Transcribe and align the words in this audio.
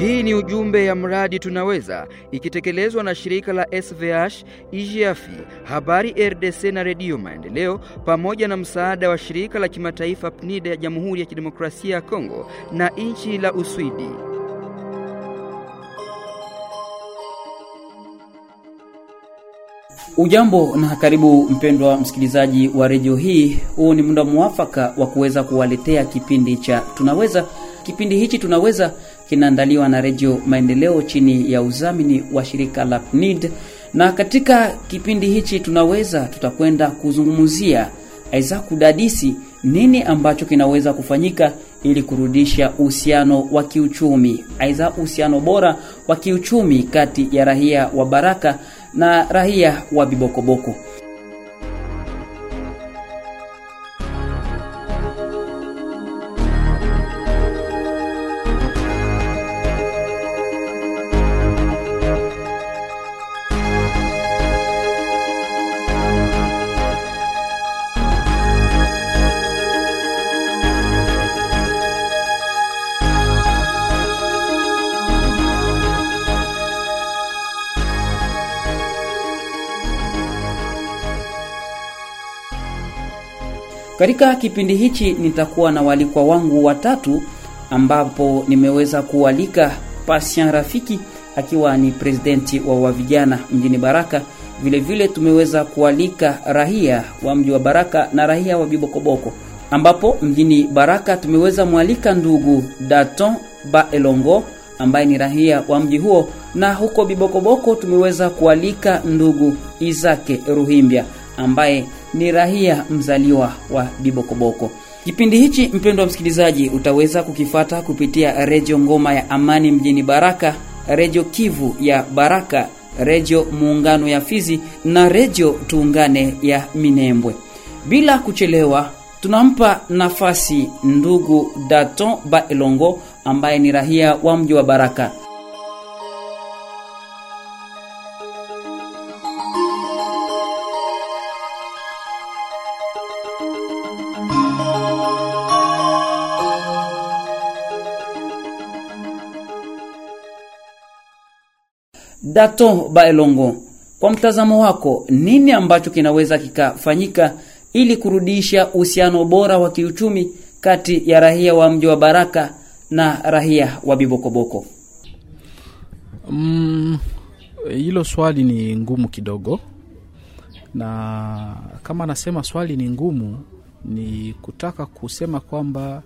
Hii 0.00 0.22
ni 0.22 0.34
ujumbe 0.34 0.84
ya 0.84 0.94
mradi 0.94 1.38
Tunaweza 1.38 2.06
ikitekelezwa 2.30 3.02
na 3.02 3.14
shirika 3.14 3.52
la 3.52 3.66
SVH, 3.82 4.44
IGAFI, 4.72 5.30
Habari 5.64 6.28
RDC 6.28 6.64
na 6.64 6.82
Redio 6.82 7.18
Maendeleo 7.18 7.78
pamoja 8.04 8.48
na 8.48 8.56
msaada 8.56 9.08
wa 9.10 9.18
shirika 9.18 9.58
la 9.58 9.68
kimataifa 9.68 10.30
PNID 10.30 10.66
ya 10.66 10.76
Jamhuri 10.76 11.20
ya 11.20 11.26
Kidemokrasia 11.26 11.94
ya 11.94 12.00
Kongo 12.00 12.50
na 12.72 12.88
nchi 12.88 13.38
la 13.38 13.52
Uswidi. 13.52 14.08
Ujambo 20.16 20.76
na 20.76 20.96
karibu 20.96 21.42
mpendwa 21.50 21.96
msikilizaji 21.98 22.68
wa 22.68 22.88
redio 22.88 23.16
hii. 23.16 23.58
Huu 23.76 23.94
ni 23.94 24.02
muda 24.02 24.24
mwafaka 24.24 24.94
wa 24.96 25.06
kuweza 25.06 25.42
kuwaletea 25.42 26.04
kipindi 26.04 26.56
cha 26.56 26.82
Tunaweza. 26.94 27.46
Kipindi 27.82 28.16
hichi 28.18 28.38
Tunaweza 28.38 28.92
kinaandaliwa 29.28 29.88
na 29.88 30.00
Redio 30.00 30.40
Maendeleo 30.46 31.02
chini 31.02 31.52
ya 31.52 31.62
udhamini 31.62 32.24
wa 32.32 32.44
shirika 32.44 32.84
la 32.84 32.98
PNID, 32.98 33.50
na 33.94 34.12
katika 34.12 34.68
kipindi 34.88 35.26
hichi 35.26 35.60
Tunaweza 35.60 36.20
tutakwenda 36.20 36.90
kuzungumzia 36.90 37.90
aiza 38.32 38.60
kudadisi 38.60 39.34
nini 39.64 40.02
ambacho 40.02 40.44
kinaweza 40.46 40.92
kufanyika 40.92 41.52
ili 41.82 42.02
kurudisha 42.02 42.70
uhusiano 42.78 43.48
wa 43.52 43.64
kiuchumi, 43.64 44.44
aiza 44.58 44.90
uhusiano 44.90 45.40
bora 45.40 45.76
wa 46.08 46.16
kiuchumi 46.16 46.82
kati 46.82 47.28
ya 47.32 47.44
raia 47.44 47.90
wa 47.94 48.06
Baraka 48.06 48.58
na 48.94 49.26
raia 49.30 49.82
wa 49.92 50.06
Bibokoboko. 50.06 50.74
Katika 84.04 84.34
kipindi 84.36 84.74
hichi 84.76 85.12
nitakuwa 85.12 85.72
na 85.72 85.82
walikwa 85.82 86.24
wangu 86.24 86.64
watatu, 86.64 87.22
ambapo 87.70 88.44
nimeweza 88.48 89.02
kualika 89.02 89.72
Patient 90.06 90.52
Rafiki 90.52 91.00
akiwa 91.36 91.76
ni 91.76 91.90
presidenti 91.90 92.60
wa 92.60 92.80
wavijana 92.80 93.38
mjini 93.52 93.78
Baraka. 93.78 94.22
Vile 94.62 94.80
vile 94.80 95.08
tumeweza 95.08 95.64
kualika 95.64 96.38
rahia 96.46 97.04
wa 97.22 97.34
mji 97.34 97.50
wa 97.50 97.58
Baraka 97.58 98.08
na 98.12 98.26
rahia 98.26 98.58
wa 98.58 98.66
Bibokoboko, 98.66 99.32
ambapo 99.70 100.16
mjini 100.22 100.64
Baraka 100.64 101.16
tumeweza 101.16 101.66
mwalika 101.66 102.14
ndugu 102.14 102.64
Daton 102.88 103.34
Ba 103.70 103.86
Elongo 103.92 104.44
ambaye 104.78 105.06
ni 105.06 105.18
rahia 105.18 105.62
wa 105.68 105.80
mji 105.80 105.98
huo, 105.98 106.28
na 106.54 106.74
huko 106.74 107.04
Bibokoboko 107.04 107.74
tumeweza 107.74 108.30
kualika 108.30 109.02
ndugu 109.04 109.56
isake 109.80 110.40
Ruhimbya 110.48 111.04
ambaye 111.36 111.84
ni 112.14 112.32
rahia 112.32 112.84
mzaliwa 112.90 113.52
wa 113.70 113.86
Bibokoboko. 114.00 114.70
Kipindi 115.04 115.38
hichi 115.38 115.68
mpendwa 115.72 116.06
msikilizaji, 116.06 116.68
utaweza 116.68 117.22
kukifata 117.22 117.82
kupitia 117.82 118.44
redio 118.46 118.78
Ngoma 118.78 119.14
ya 119.14 119.30
Amani 119.30 119.70
mjini 119.70 120.02
Baraka, 120.02 120.54
redio 120.88 121.24
Kivu 121.24 121.76
ya 121.80 122.02
Baraka, 122.14 122.68
redio 122.98 123.44
Muungano 123.44 124.08
ya 124.08 124.20
Fizi 124.20 124.60
na 124.84 125.08
redio 125.08 125.50
Tuungane 125.66 126.34
ya 126.42 126.64
Minembwe. 126.74 127.34
Bila 127.86 128.18
kuchelewa, 128.18 128.90
tunampa 129.20 129.80
nafasi 129.88 130.70
ndugu 130.84 131.52
Daton 131.68 132.16
Baelongo 132.24 132.98
ambaye 133.24 133.58
ni 133.58 133.72
rahia 133.72 134.14
wa 134.22 134.36
mji 134.36 134.54
wa 134.54 134.62
Baraka. 134.62 135.10
Daton 152.34 152.88
Baelongo, 152.92 153.56
kwa 154.00 154.10
mtazamo 154.10 154.60
wako, 154.60 155.06
nini 155.08 155.52
ambacho 155.52 155.90
kinaweza 155.90 156.38
kikafanyika 156.38 157.34
ili 157.72 157.96
kurudisha 157.96 158.68
uhusiano 158.68 159.24
bora 159.24 159.58
wa 159.58 159.70
kiuchumi 159.70 160.30
kati 160.60 161.10
ya 161.10 161.20
rahia 161.20 161.54
wa 161.54 161.70
mji 161.70 161.86
wa 161.86 161.96
Baraka 161.96 162.54
na 162.90 163.20
rahia 163.30 163.78
wa 163.84 163.96
Bibokoboko? 163.96 164.66
Mm, 166.30 166.98
hilo 167.70 168.04
swali 168.04 168.44
ni 168.44 168.76
ngumu 168.76 169.08
kidogo, 169.08 169.60
na 170.74 171.56
kama 171.82 172.06
nasema 172.06 172.42
swali 172.42 172.76
ni 172.76 172.90
ngumu, 172.90 173.38
ni 173.84 174.34
kutaka 174.42 174.86
kusema 174.86 175.40
kwamba 175.40 176.02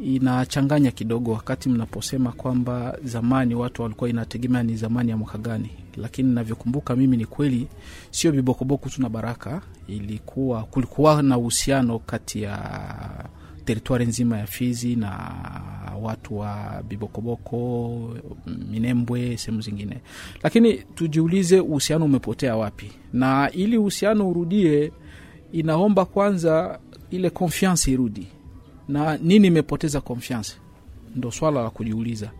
inachanganya 0.00 0.90
kidogo, 0.90 1.32
wakati 1.32 1.68
mnaposema 1.68 2.32
kwamba 2.32 2.98
zamani 3.04 3.54
watu 3.54 3.82
walikuwa 3.82 4.10
inategemea 4.10 4.62
ni 4.62 4.76
zamani 4.76 5.10
ya 5.10 5.16
mwaka 5.16 5.38
gani, 5.38 5.70
lakini 5.96 6.34
navyokumbuka 6.34 6.96
mimi 6.96 7.16
ni 7.16 7.26
kweli, 7.26 7.68
sio 8.10 8.32
Bibokoboko 8.32 8.88
tu 8.88 9.02
na 9.02 9.08
Baraka, 9.08 9.62
ilikuwa 9.88 10.64
kulikuwa 10.64 11.22
na 11.22 11.38
uhusiano 11.38 11.98
kati 11.98 12.42
ya 12.42 12.58
teritwari 13.64 14.06
nzima 14.06 14.38
ya 14.38 14.46
Fizi 14.46 14.96
na 14.96 15.30
watu 16.02 16.38
wa 16.38 16.82
Bibokoboko, 16.88 18.10
Minembwe, 18.70 19.36
sehemu 19.36 19.60
zingine. 19.60 20.00
Lakini 20.42 20.74
tujiulize 20.74 21.60
uhusiano 21.60 22.04
umepotea 22.04 22.56
wapi? 22.56 22.90
Na 23.12 23.50
ili 23.50 23.78
uhusiano 23.78 24.28
urudie, 24.30 24.92
inaomba 25.52 26.04
kwanza 26.04 26.78
ile 27.10 27.30
konfiansi 27.30 27.92
irudi. 27.92 28.26
Na 28.92 29.16
nini 29.16 29.46
imepoteza 29.46 30.00
confiance? 30.00 30.52
Ndo 31.16 31.30
swala 31.30 31.62
la 31.62 31.70
kujiuliza, 31.70 32.30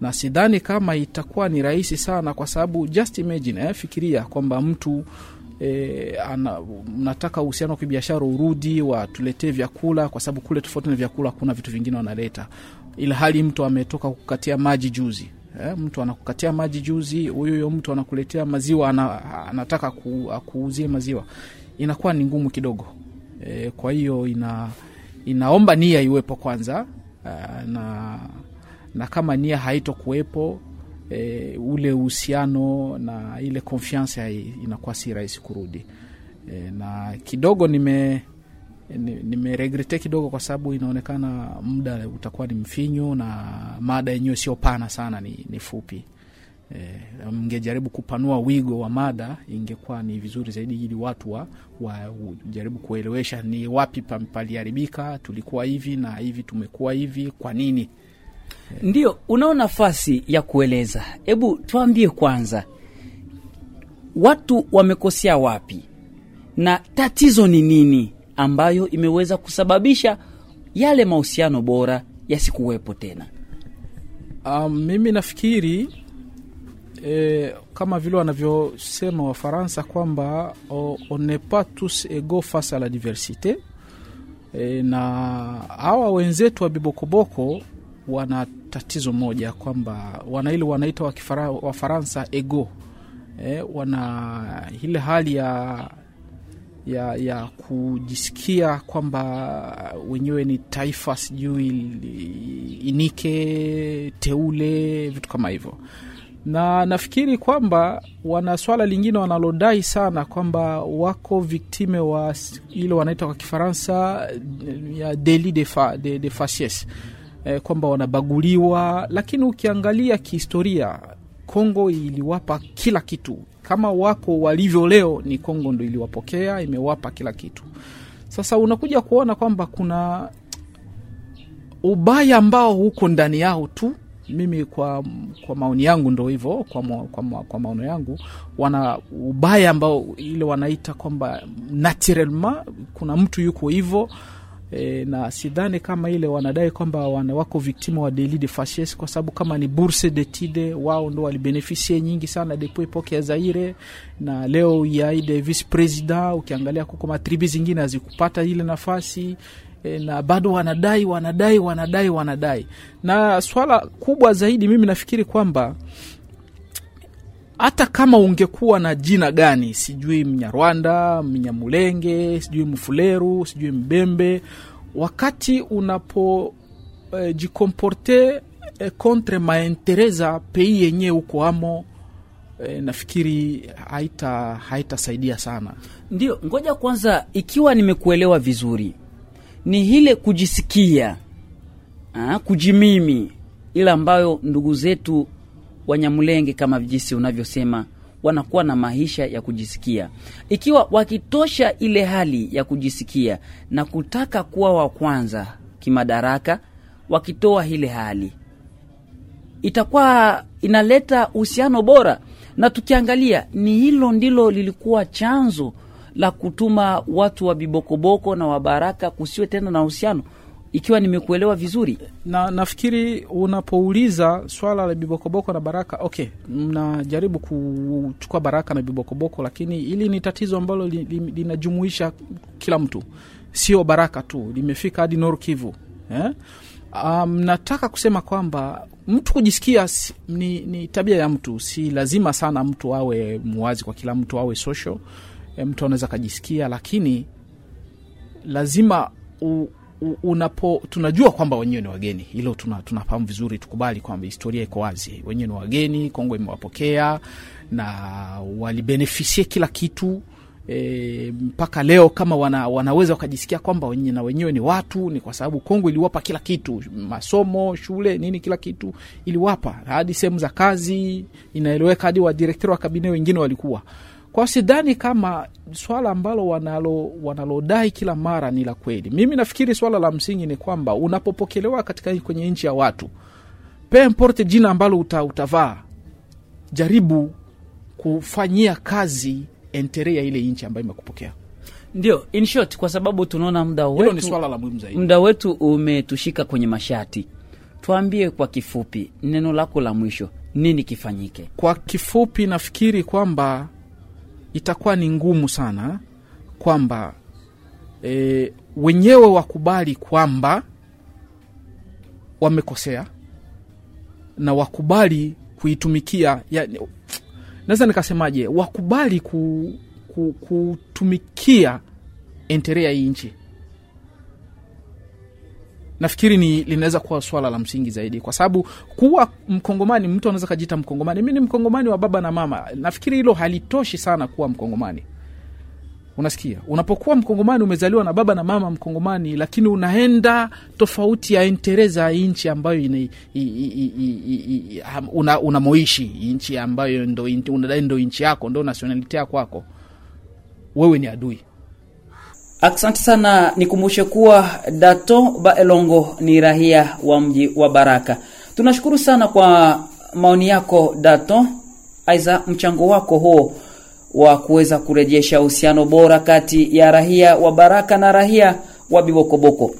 na 0.00 0.12
sidhani 0.12 0.60
kama 0.60 0.96
itakuwa 0.96 1.48
ni 1.48 1.62
rahisi 1.62 1.96
sana, 1.96 2.34
kwa 2.34 2.46
sababu 2.46 2.86
just 2.88 3.18
imagine, 3.18 3.60
eh, 3.60 3.74
fikiria 3.74 4.22
kwamba 4.22 4.60
mtu 4.60 5.04
E, 5.64 6.16
ana, 6.28 6.58
nataka 6.98 7.42
uhusiano 7.42 7.72
wa 7.72 7.76
kibiashara 7.78 8.20
urudi, 8.26 8.82
watuletee 8.82 9.50
vyakula, 9.50 10.08
kwa 10.08 10.20
sababu 10.20 10.40
kule 10.40 10.60
tofauti 10.60 10.88
na 10.88 10.96
vyakula 10.96 11.30
kuna 11.30 11.54
vitu 11.54 11.70
vingine 11.70 11.96
wanaleta, 11.96 12.46
ila 12.96 13.14
hali 13.14 13.42
mtu 13.42 13.64
ametoka 13.64 14.10
kukatia 14.10 14.58
maji 14.58 14.90
juzi 14.90 15.30
e, 15.60 15.74
mtu 15.74 16.02
anakukatia 16.02 16.52
maji 16.52 16.80
juzi, 16.80 17.28
huyo 17.28 17.70
mtu 17.70 17.92
anakuletea 17.92 18.46
maziwa 18.46 18.88
ana, 18.88 19.24
anataka 19.48 19.90
ku, 19.90 20.32
akuuzie 20.32 20.88
maziwa, 20.88 21.24
inakuwa 21.78 22.12
ni 22.12 22.24
ngumu 22.24 22.50
kidogo. 22.50 22.86
E, 23.46 23.70
kwa 23.70 23.92
hiyo 23.92 24.26
ina, 24.26 24.68
inaomba 25.24 25.76
nia 25.76 26.00
iwepo 26.00 26.36
kwanza 26.36 26.86
na, 27.66 28.18
na 28.94 29.06
kama 29.06 29.36
nia 29.36 29.58
haito 29.58 29.92
kuwepo 29.92 30.60
E, 31.10 31.56
ule 31.56 31.92
uhusiano 31.92 32.98
na 32.98 33.40
ile 33.40 33.60
konfiansi 33.60 34.40
inakuwa 34.64 34.94
si 34.94 35.14
rahisi 35.14 35.40
kurudi. 35.40 35.86
E, 36.52 36.70
na 36.70 37.14
kidogo 37.24 37.66
nime 37.68 38.22
nimeregrete 39.22 39.98
kidogo 39.98 40.30
kwa 40.30 40.40
sababu 40.40 40.74
inaonekana 40.74 41.48
muda 41.62 42.08
utakuwa 42.08 42.46
ni 42.46 42.54
mfinyu 42.54 43.14
na 43.14 43.44
mada 43.80 44.12
yenyewe 44.12 44.36
sio 44.36 44.56
pana 44.56 44.88
sana, 44.88 45.20
ni, 45.20 45.46
ni 45.50 45.60
fupi 45.60 46.04
e, 46.74 47.00
mngejaribu 47.32 47.90
kupanua 47.90 48.38
wigo 48.38 48.78
wa 48.78 48.90
mada 48.90 49.36
ingekuwa 49.48 50.02
ni 50.02 50.18
vizuri 50.18 50.52
zaidi, 50.52 50.84
ili 50.84 50.94
watu 50.94 51.32
wa, 51.32 51.46
wajaribu 51.80 52.78
kuelewesha 52.78 53.42
ni 53.42 53.66
wapi 53.66 54.02
paliharibika, 54.32 55.18
tulikuwa 55.18 55.64
hivi 55.64 55.96
na 55.96 56.16
hivi, 56.16 56.42
tumekuwa 56.42 56.92
hivi, 56.92 57.30
kwa 57.38 57.52
nini 57.54 57.88
ndio 58.82 59.18
unao 59.28 59.54
nafasi 59.54 60.22
ya 60.26 60.42
kueleza. 60.42 61.04
Hebu 61.24 61.58
tuambie 61.66 62.08
kwanza, 62.08 62.64
watu 64.16 64.66
wamekosea 64.72 65.36
wapi 65.36 65.82
na 66.56 66.78
tatizo 66.94 67.46
ni 67.46 67.62
nini 67.62 68.12
ambayo 68.36 68.88
imeweza 68.90 69.36
kusababisha 69.36 70.18
yale 70.74 71.04
mahusiano 71.04 71.62
bora 71.62 72.02
yasikuwepo 72.28 72.94
tena? 72.94 73.26
Um, 74.44 74.78
mimi 74.78 75.12
nafikiri 75.12 75.88
e, 77.06 77.54
kama 77.74 77.98
vile 78.00 78.16
wanavyosema 78.16 79.22
Wafaransa 79.22 79.82
kwamba 79.82 80.54
on 81.10 81.18
n'est 81.18 81.38
pas 81.48 81.64
tous 81.74 82.06
égaux 82.10 82.42
face 82.42 82.72
la 82.78 82.88
diversité. 82.88 83.56
E, 84.54 84.82
na 84.82 84.98
hawa 85.78 86.10
wenzetu 86.10 86.62
wa 86.64 86.68
Bibokoboko 86.70 87.60
wana 88.08 88.46
tatizo 88.70 89.12
moja 89.12 89.52
kwamba 89.52 90.24
wana 90.30 90.52
ile 90.52 90.64
wanaita 90.64 91.12
wafaransa 91.62 92.26
ego. 92.32 92.68
E, 93.44 93.60
wana 93.72 94.70
ile 94.82 94.98
hali 94.98 95.34
ya 95.34 95.90
ya 96.86 97.14
ya 97.16 97.46
kujisikia 97.46 98.76
kwamba 98.86 99.94
wenyewe 100.08 100.44
ni 100.44 100.58
taifa 100.58 101.16
sijui 101.16 101.68
inike 102.80 104.12
teule 104.20 105.08
vitu 105.08 105.28
kama 105.28 105.48
hivyo 105.48 105.78
na 106.46 106.86
nafikiri 106.86 107.38
kwamba 107.38 108.02
wana 108.24 108.56
swala 108.56 108.86
lingine 108.86 109.18
wanalodai 109.18 109.82
sana 109.82 110.24
kwamba 110.24 110.80
wako 110.82 111.40
viktime 111.40 111.98
wa 111.98 112.34
ile 112.70 112.94
wanaita 112.94 113.26
kwa 113.26 113.34
kifaransa 113.34 114.28
ya 114.94 115.16
deli 115.16 115.52
de, 115.52 115.64
fa, 115.64 115.96
de, 115.96 116.18
de 116.18 116.30
facies 116.30 116.86
e, 117.44 117.60
kwamba 117.60 117.88
wanabaguliwa. 117.88 119.06
Lakini 119.10 119.44
ukiangalia 119.44 120.18
kihistoria 120.18 120.98
kongo 121.46 121.90
iliwapa 121.90 122.58
kila 122.74 123.00
kitu. 123.00 123.38
Kama 123.62 123.92
wako 123.92 124.40
walivyo 124.40 124.86
leo 124.86 125.22
ni 125.24 125.38
kongo 125.38 125.72
ndo 125.72 125.84
iliwapokea 125.84 126.60
imewapa 126.60 127.10
kila 127.10 127.32
kitu. 127.32 127.62
Sasa 128.28 128.58
unakuja 128.58 129.00
kuona 129.00 129.34
kwamba 129.34 129.66
kuna 129.66 130.28
ubaya 131.82 132.36
ambao 132.36 132.74
huko 132.74 133.08
ndani 133.08 133.40
yao 133.40 133.66
tu 133.74 133.94
mimi 134.32 134.64
kwa 134.64 135.04
kwa 135.46 135.56
maoni 135.56 135.84
yangu 135.84 136.10
ndo 136.10 136.28
hivyo 136.28 136.64
kwa, 136.68 136.82
ma, 136.82 136.96
kwa, 136.96 137.22
ma, 137.22 137.42
kwa 137.42 137.60
maono 137.60 137.84
yangu 137.84 138.18
wana 138.58 138.98
ubaya 139.12 139.70
ambao 139.70 140.06
ile 140.16 140.44
wanaita 140.44 140.94
kwamba 140.94 141.42
naturelma, 141.70 142.64
kuna 142.94 143.16
mtu 143.16 143.40
yuko 143.40 143.68
hivyo 143.68 144.08
e, 144.72 145.04
na 145.04 145.30
sidhani 145.30 145.80
kama 145.80 146.10
ile 146.10 146.26
wanadai 146.26 146.70
kwamba 146.70 147.08
wana 147.08 147.34
wako 147.34 147.58
viktima 147.58 148.00
wa 148.00 148.10
deli 148.10 148.38
de 148.38 148.46
facies 148.48 148.96
kwa 148.96 149.08
sababu 149.08 149.32
kama 149.32 149.58
ni 149.58 149.68
bourse 149.68 150.10
detide 150.10 150.74
wao 150.74 151.10
ndo 151.10 151.22
walibenefisie 151.22 152.00
nyingi 152.00 152.26
sana 152.26 152.56
depuis 152.56 152.88
epoke 152.88 153.14
ya 153.14 153.20
zaire 153.20 153.74
na 154.20 154.48
leo 154.48 154.86
yaide 154.86 155.40
vice 155.40 155.64
president 155.70 156.34
ukiangalia 156.34 156.84
kuko 156.84 157.06
matribi 157.06 157.46
zingine 157.46 157.80
hazikupata 157.80 158.42
ile 158.42 158.64
nafasi 158.64 159.36
e, 159.84 159.98
na 159.98 160.22
bado 160.22 160.52
wanadai 160.52 161.04
wanadai 161.04 161.58
wanadai 161.58 162.08
wanadai. 162.08 162.66
Na 163.02 163.40
swala 163.40 163.78
kubwa 163.78 164.32
zaidi 164.32 164.68
mimi 164.68 164.86
nafikiri 164.86 165.24
kwamba 165.24 165.74
hata 167.58 167.86
kama 167.86 168.18
ungekuwa 168.18 168.78
na 168.80 168.94
jina 168.94 169.32
gani 169.32 169.74
sijui 169.74 170.24
mnyarwanda 170.24 171.22
mnyamulenge 171.22 172.40
sijui 172.40 172.64
mfuleru 172.64 173.46
sijui 173.46 173.70
mbembe 173.70 174.42
wakati 174.94 175.60
unapojikomporte 175.60 177.26
eh, 177.28 177.36
jikomporte 177.36 178.40
eh, 178.78 178.92
contre 178.98 179.38
maintere 179.38 180.10
za 180.10 180.40
pei 180.40 180.82
yenyewe 180.82 181.10
huko 181.10 181.44
amo 181.44 181.84
eh, 182.66 182.82
nafikiri 182.82 183.70
haitasaidia 183.88 185.34
haita 185.34 185.38
sana. 185.38 185.74
Ndio 186.10 186.38
ngoja 186.46 186.74
kwanza 186.74 187.26
ikiwa 187.32 187.74
nimekuelewa 187.74 188.38
vizuri 188.38 188.94
ni 189.64 189.84
hile 189.84 190.14
kujisikia 190.14 191.16
ha, 192.12 192.38
kujimimi 192.38 193.32
ile 193.74 193.90
ambayo 193.90 194.40
ndugu 194.42 194.74
zetu 194.74 195.26
wanyamulenge 195.86 196.52
kama 196.52 196.80
jinsi 196.80 197.14
unavyosema 197.14 197.86
wanakuwa 198.22 198.64
na 198.64 198.76
maisha 198.76 199.26
ya 199.26 199.40
kujisikia. 199.40 200.08
Ikiwa 200.48 200.88
wakitosha 200.90 201.78
ile 201.78 202.04
hali 202.04 202.48
ya 202.52 202.64
kujisikia 202.64 203.38
na 203.70 203.84
kutaka 203.84 204.42
kuwa 204.42 204.72
wa 204.74 204.88
kwanza 204.88 205.46
kimadaraka 205.80 206.60
wakitoa 207.08 207.66
ile 207.66 207.86
hali 207.86 208.32
itakuwa 209.62 210.44
inaleta 210.60 211.28
uhusiano 211.28 211.82
bora. 211.82 212.20
Na 212.56 212.70
tukiangalia 212.70 213.46
ni 213.52 213.74
hilo 213.78 214.12
ndilo 214.12 214.50
lilikuwa 214.50 215.04
chanzo 215.04 215.72
la 216.14 216.30
kutuma 216.30 217.02
watu 217.08 217.46
wa 217.46 217.54
bibokoboko 217.54 218.36
na 218.36 218.46
wabaraka 218.46 219.10
kusiwe 219.10 219.46
tena 219.46 219.70
na 219.70 219.80
uhusiano 219.82 220.22
ikiwa 220.72 221.00
nimekuelewa 221.00 221.56
vizuri 221.56 221.98
na 222.26 222.50
nafikiri 222.50 223.24
unapouliza 223.24 224.42
swala 224.46 224.86
la 224.86 224.94
bibokoboko 224.94 225.52
na 225.52 225.60
baraka 225.60 225.96
okay 225.96 226.26
mnajaribu 226.48 227.38
kuchukua 227.38 228.40
baraka 228.40 228.74
na 228.74 228.82
bibokoboko 228.82 229.42
lakini 229.42 229.78
hili 229.80 230.08
ni 230.08 230.20
tatizo 230.20 230.56
ambalo 230.56 230.88
li, 230.88 231.04
li, 231.04 231.18
linajumuisha 231.18 232.12
kila 232.58 232.78
mtu 232.78 233.02
sio 233.52 233.84
baraka 233.84 234.22
tu 234.22 234.52
limefika 234.54 235.02
hadi 235.02 235.16
nor 235.16 235.38
kivu 235.38 235.74
eh? 236.10 236.30
um, 237.04 237.40
nataka 237.40 237.88
kusema 237.88 238.20
kwamba 238.20 238.86
mtu 239.08 239.32
kujisikia 239.32 239.88
si, 239.88 240.14
ni, 240.28 240.60
ni 240.60 240.88
tabia 240.88 241.16
ya 241.16 241.28
mtu 241.28 241.60
si 241.60 241.90
lazima 241.90 242.32
sana 242.32 242.64
mtu 242.64 242.94
awe 242.94 243.40
muwazi 243.44 243.84
kwa 243.84 243.94
kila 243.94 244.14
mtu 244.14 244.38
awe 244.38 244.54
social 244.54 244.96
e, 245.56 245.64
mtu 245.64 245.84
anaweza 245.86 246.06
akajisikia 246.06 246.68
lakini 246.68 247.26
lazima 248.46 249.10
u, 249.40 249.68
u, 250.00 250.16
unapo 250.22 250.82
tunajua 250.90 251.30
kwamba 251.30 251.56
wenyewe 251.56 251.82
ni 251.82 251.88
wageni. 251.88 252.22
Hilo 252.22 252.54
tunafahamu 252.54 253.04
tuna 253.04 253.18
vizuri 253.18 253.58
tukubali 253.58 254.00
kwamba 254.00 254.24
historia 254.26 254.62
iko 254.62 254.80
wazi. 254.80 255.22
Wenyewe 255.26 255.46
ni 255.46 255.52
wageni 255.54 256.10
kongo 256.10 256.36
imewapokea 256.36 257.20
na 257.70 257.86
walibenefisie 258.58 259.44
kila 259.44 259.66
kitu. 259.68 260.22
E, 260.68 261.32
mpaka 261.40 261.82
leo 261.82 262.08
kama 262.08 262.36
wana, 262.36 262.68
wanaweza 262.68 263.12
wakajisikia 263.12 263.58
kwamba 263.58 263.86
wenye 263.88 264.12
na 264.12 264.22
wenyewe 264.22 264.52
ni 264.52 264.60
watu 264.60 265.10
ni 265.10 265.20
kwa 265.20 265.32
sababu 265.32 265.60
kongo 265.60 265.88
iliwapa 265.90 266.20
kila 266.20 266.38
kitu. 266.38 266.82
Masomo 267.08 267.76
shule 267.76 268.18
nini 268.18 268.40
kila 268.40 268.56
kitu 268.56 268.94
iliwapa. 269.24 269.80
Hadi 269.86 270.14
sehemu 270.14 270.38
za 270.38 270.48
kazi 270.48 271.24
inaeleweka 271.54 272.02
hadi 272.02 272.20
wadirektori 272.20 272.70
wa 272.70 272.76
kabine 272.76 273.10
wengine 273.10 273.38
walikuwa 273.38 273.82
kwa 274.32 274.46
sidhani 274.46 274.94
kama 274.94 275.46
swala 275.72 276.10
ambalo 276.10 276.46
wanalo 276.46 277.10
wanalodai 277.22 277.90
kila 277.90 278.14
mara 278.14 278.50
ni 278.50 278.64
la 278.64 278.74
kweli. 278.74 279.10
Mimi 279.10 279.36
nafikiri 279.36 279.74
swala 279.74 279.98
la 279.98 280.10
msingi 280.10 280.46
ni 280.46 280.56
kwamba 280.56 280.94
unapopokelewa 280.94 281.82
katika 281.82 282.16
kwenye 282.16 282.50
nchi 282.50 282.66
ya 282.66 282.72
watu 282.72 283.10
pe 283.90 284.04
importe 284.04 284.44
jina 284.44 284.70
ambalo 284.70 284.98
uta, 284.98 285.24
utavaa 285.24 285.76
jaribu 286.72 287.30
kufanyia 287.96 288.74
kazi 288.76 289.42
entere 289.72 290.14
ya 290.14 290.22
ile 290.22 290.40
nchi 290.40 290.66
ambayo 290.66 290.84
imekupokea. 290.84 291.32
Ndio 291.94 292.26
in 292.32 292.46
short 292.46 292.76
kwa 292.76 292.88
sababu 292.88 293.26
tunaona 293.26 293.64
muda 293.64 293.82
hilo 293.86 293.96
ni 294.04 294.08
wetu 294.08 294.22
swala 294.26 294.48
la 294.48 294.58
muhimu 294.58 294.78
zaidi. 294.80 294.98
muda 294.98 295.18
wetu 295.20 295.52
umetushika 295.52 296.44
kwenye 296.44 296.66
mashati. 296.66 297.26
Tuambie 297.80 298.30
kwa 298.30 298.46
kifupi 298.46 299.10
neno 299.22 299.52
lako 299.52 299.80
la 299.80 299.94
mwisho 299.94 300.28
nini 300.54 300.84
kifanyike? 300.84 301.48
Kwa 301.56 301.74
kifupi 301.74 302.46
nafikiri 302.46 303.04
kwamba 303.04 303.68
itakuwa 304.52 304.96
ni 304.96 305.10
ngumu 305.10 305.48
sana 305.48 306.00
kwamba 306.58 307.14
e, 308.04 308.52
wenyewe 308.76 309.26
wakubali 309.26 309.94
kwamba 309.94 310.62
wamekosea 312.40 313.06
na 314.38 314.54
wakubali 314.54 315.34
kuitumikia 315.56 316.42
yani, 316.50 316.78
naweza 317.66 317.86
nikasemaje? 317.86 318.46
Wakubali 318.46 319.20
ku, 319.20 319.72
ku, 320.08 320.32
kutumikia 320.40 321.80
enterea 322.48 322.90
hii 322.90 323.08
nchi 323.08 323.32
nafikiri 326.02 326.36
ni 326.36 326.64
linaweza 326.64 327.00
kuwa 327.00 327.20
swala 327.22 327.50
la 327.50 327.58
msingi 327.58 327.90
zaidi 327.90 328.20
kwa 328.20 328.32
sababu 328.32 328.66
kuwa 328.96 329.28
mkongomani 329.48 330.08
mtu 330.08 330.28
anaweza 330.28 330.46
kajiita 330.46 330.76
mkongomani. 330.76 331.22
Mi 331.22 331.32
ni 331.32 331.40
mkongomani 331.40 331.88
wa 331.88 331.98
baba 331.98 332.20
na 332.20 332.32
mama. 332.32 332.64
Nafikiri 332.74 333.16
hilo 333.16 333.32
halitoshi 333.32 333.98
sana 333.98 334.26
kuwa 334.26 334.48
mkongomani. 334.48 335.02
Unasikia? 336.16 336.58
Unapokuwa 336.68 337.16
mkongomani 337.16 337.64
umezaliwa 337.64 338.04
na 338.04 338.12
baba 338.12 338.34
na 338.34 338.44
mama 338.44 338.70
mkongomani 338.70 339.36
lakini 339.36 339.68
unaenda 339.68 340.50
tofauti 340.76 341.34
ya 341.34 341.42
entere 341.42 341.88
za 341.88 342.10
nchi 342.10 342.48
ambayo 342.48 343.08
una, 345.12 345.40
unamoishi. 345.40 346.04
Nchi 346.04 346.58
ambayo 346.58 347.06
ndo, 347.06 347.28
ndo 347.80 347.98
nchi 347.98 348.22
yako 348.22 348.48
ndo 348.50 348.62
nationality 348.62 349.16
yako 349.16 349.30
kwako 349.30 349.64
wewe 350.76 350.98
ni 350.98 351.06
adui 351.06 351.38
asante 352.62 352.98
sana 352.98 353.52
nikumbushe 353.56 354.04
kuwa 354.04 354.50
dato 354.72 355.22
baelongo 355.22 356.16
ni 356.20 356.40
rahia 356.40 356.96
wa 357.02 357.20
mji 357.20 357.50
wa 357.56 357.68
baraka. 357.68 358.16
Tunashukuru 358.56 358.98
sana 358.98 359.28
kwa 359.28 359.80
maoni 360.14 360.48
yako 360.48 360.96
dato. 361.00 361.46
Aiza 362.06 362.42
mchango 362.46 362.86
wako 362.88 363.18
huo 363.18 363.52
wa 364.14 364.38
kuweza 364.38 364.78
kurejesha 364.78 365.40
uhusiano 365.40 365.84
bora 365.84 366.18
kati 366.18 366.76
ya 366.76 366.90
rahia 366.90 367.36
wa 367.36 367.52
baraka 367.52 367.96
na 367.98 368.12
rahia 368.12 368.54
wa 368.90 369.02
bibokoboko. 369.02 369.74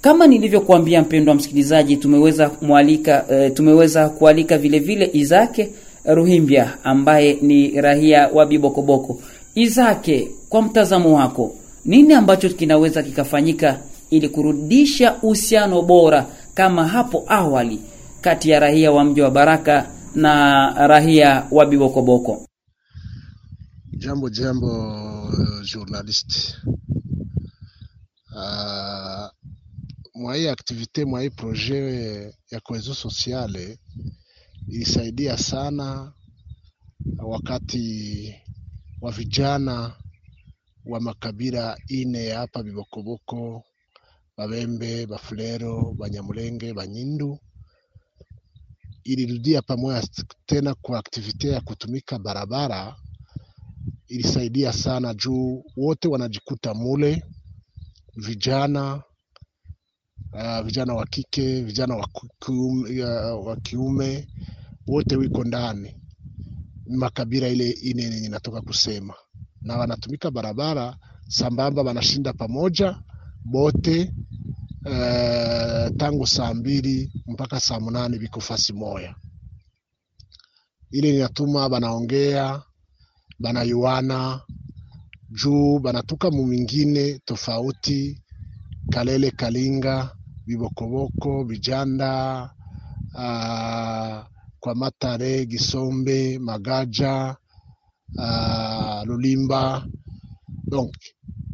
Kama 0.00 0.26
nilivyokuambia 0.26 1.02
mpendwa 1.02 1.34
msikilizaji 1.34 1.96
tumeweza 1.96 2.50
mwalika 2.62 3.24
e, 3.30 3.50
tumeweza 3.50 4.08
kualika 4.08 4.58
vile 4.58 4.78
vile 4.78 5.10
izake 5.12 5.70
Ruhimbia 6.04 6.72
ambaye 6.84 7.38
ni 7.42 7.80
rahia 7.80 8.28
wa 8.34 8.46
bibokoboko. 8.46 9.18
Izake 9.54 10.28
kwa 10.48 10.62
mtazamo 10.62 11.16
wako 11.16 11.54
nini 11.84 12.14
ambacho 12.14 12.48
kinaweza 12.48 13.02
kikafanyika 13.02 13.80
ili 14.10 14.28
kurudisha 14.28 15.14
uhusiano 15.22 15.82
bora 15.82 16.26
kama 16.54 16.88
hapo 16.88 17.24
awali 17.28 17.80
kati 18.20 18.50
ya 18.50 18.60
rahia 18.60 18.92
wa 18.92 19.04
mji 19.04 19.20
wa 19.20 19.30
Baraka 19.30 19.90
na 20.14 20.70
rahia 20.86 21.46
wa 21.50 21.66
Bibokoboko. 21.66 22.48
Jambo 23.98 24.30
jambo, 24.30 24.68
journalist. 25.72 26.56
Uh, 28.34 29.28
mwa 30.14 30.36
hii 30.36 30.48
aktivite 30.48 31.04
mwa 31.04 31.22
hii 31.22 31.30
projet 31.30 32.34
ya 32.50 32.60
cohesion 32.60 32.94
sociale 32.96 33.78
ilisaidia 34.68 35.38
sana 35.38 36.12
wakati 37.18 38.34
wa 39.00 39.12
vijana 39.12 39.94
wa 40.86 41.00
makabila 41.00 41.78
ine 41.88 42.30
hapa 42.30 42.62
Bibokoboko, 42.62 43.64
Babembe, 44.36 45.06
Bafulero, 45.06 45.94
Banyamulenge, 45.98 46.74
Banyindu. 46.74 47.38
Ilirudia 49.04 49.62
pamoja 49.62 50.08
tena 50.46 50.74
kwa 50.74 50.98
aktivite 50.98 51.48
ya 51.50 51.60
kutumika 51.60 52.18
barabara. 52.18 52.96
Ilisaidia 54.08 54.72
sana 54.72 55.14
juu 55.14 55.64
wote 55.76 56.08
wanajikuta 56.08 56.74
mule, 56.74 57.22
vijana 58.16 59.02
uh, 60.32 60.60
vijana 60.60 60.94
wa 60.94 61.06
kike, 61.06 61.62
vijana 61.62 61.96
wa 61.96 62.08
kiume, 62.40 63.04
uh, 63.32 63.56
kiume 63.62 64.28
wote 64.86 65.16
wiko 65.16 65.44
ndani. 65.44 65.96
Makabila 66.86 67.48
ile 67.48 67.70
ine 67.70 68.02
yenye 68.02 68.28
natoka 68.28 68.60
kusema, 68.60 69.14
na 69.64 69.76
wanatumika 69.78 70.30
barabara 70.30 70.96
sambamba, 71.28 71.82
wanashinda 71.82 72.32
pamoja 72.32 72.96
bote 73.44 74.12
uh, 74.86 75.96
tangu 75.96 76.26
saa 76.26 76.54
mbili 76.54 77.12
mpaka 77.26 77.60
saa 77.60 77.80
munane 77.80 78.18
biko 78.18 78.40
fasi 78.40 78.72
moya. 78.72 79.14
Ile 80.90 81.16
inatuma 81.16 81.68
banaongea 81.68 82.62
banayuana 83.38 84.40
juu 85.30 85.78
banatuka 85.78 86.30
mumingine 86.30 87.18
tofauti, 87.24 88.22
Kalele, 88.90 89.30
Kalinga, 89.30 90.10
Bibokoboko, 90.46 91.44
Bijanda 91.44 92.42
uh, 93.14 94.26
kwa 94.60 94.74
Matare, 94.74 95.46
Gisombe, 95.46 96.38
Magaja, 96.38 97.36
uh, 98.18 99.02
Lulimba 99.06 99.86
donc 100.66 100.94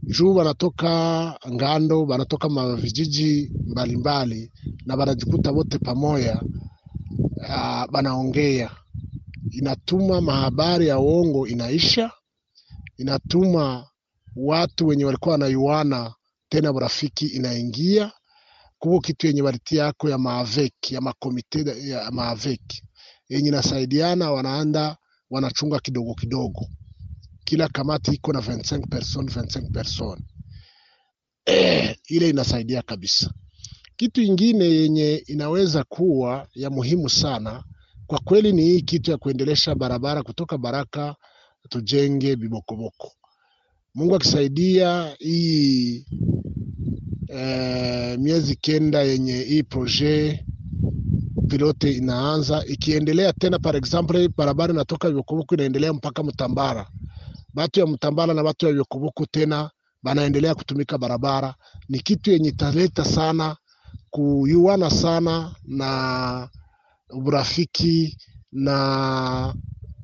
juu 0.03 0.35
wanatoka 0.35 1.38
ngando 1.50 2.03
wanatoka 2.05 2.49
mavijiji 2.49 3.50
mbalimbali 3.67 4.50
na 4.87 4.95
wanajikuta 4.95 5.50
wote 5.50 5.79
pamoja 5.79 6.43
uh, 7.37 7.91
banaongea. 7.91 8.71
Inatuma 9.50 10.21
mahabari 10.21 10.87
ya 10.88 10.99
uongo 10.99 11.47
inaisha, 11.47 12.11
inatuma 12.99 13.87
watu 14.37 14.87
wenye 14.87 15.05
walikuwa 15.05 15.33
wanayuana 15.33 16.15
tena 16.49 16.73
urafiki 16.73 17.27
inaingia. 17.27 18.12
Kuko 18.79 19.00
kitu 19.00 19.27
yenye 19.27 19.43
walitia 19.43 19.85
yako 19.85 20.09
ya 20.09 20.19
maaveki 20.19 20.95
ya 20.95 21.00
makomite 21.00 21.88
ya 21.88 22.11
maaveki. 22.11 22.83
Yenye 23.29 23.50
nasaidiana, 23.50 24.31
wanaanda 24.33 24.97
wanachunga 25.30 25.78
kidogo 25.80 26.14
kidogo 26.14 26.68
kila 27.44 27.68
kamati 27.68 28.11
iko 28.14 28.32
na 28.32 28.40
25 28.40 28.88
person 28.88 29.25
25 29.26 29.70
person 29.73 30.18
eh, 31.47 31.97
ile 32.08 32.28
inasaidia 32.28 32.82
kabisa. 32.82 33.30
Kitu 33.97 34.23
ingine 34.23 34.64
yenye 34.64 35.14
inaweza 35.26 35.85
kuwa 35.85 36.49
ya 36.54 36.70
muhimu 36.70 37.08
sana 37.11 37.64
kwa 38.06 38.18
kweli 38.18 38.52
ni 38.52 38.62
hii 38.62 38.82
kitu 38.82 39.11
ya 39.11 39.16
kuendelesha 39.16 39.75
barabara 39.75 40.23
kutoka 40.23 40.58
Baraka 40.58 41.16
tujenge 41.68 42.37
Bibokoboko. 42.37 43.12
Mungu 43.94 44.14
akisaidia 44.14 45.16
hii 45.18 46.06
eh, 47.28 48.18
miezi 48.18 48.56
kenda 48.56 49.02
yenye 49.02 49.38
hii 49.42 49.62
projet 49.62 50.40
pilote 51.49 51.92
inaanza 51.92 52.64
ikiendelea 52.66 53.33
tena, 53.33 53.59
par 53.59 53.76
exemple 53.76 54.28
barabara 54.37 54.73
inatoka 54.73 55.09
Bibokoboko 55.09 55.54
inaendelea 55.54 55.92
mpaka 55.92 56.23
Mtambara 56.23 56.88
batu 57.54 57.80
ya 57.80 57.87
Mtambara 57.87 58.35
na 58.35 58.42
batu 58.42 58.66
ya 58.66 58.73
Yokoboku 58.73 59.26
tena 59.26 59.71
banaendelea 60.02 60.54
kutumika 60.54 60.99
barabara. 60.99 61.54
Ni 61.88 61.99
kitu 62.00 62.30
yenye 62.30 62.52
taleta 62.52 63.04
sana 63.04 63.57
kuyuana 64.11 64.90
sana 64.90 65.54
na 65.64 66.49
urafiki 67.11 68.18
na 68.52 69.54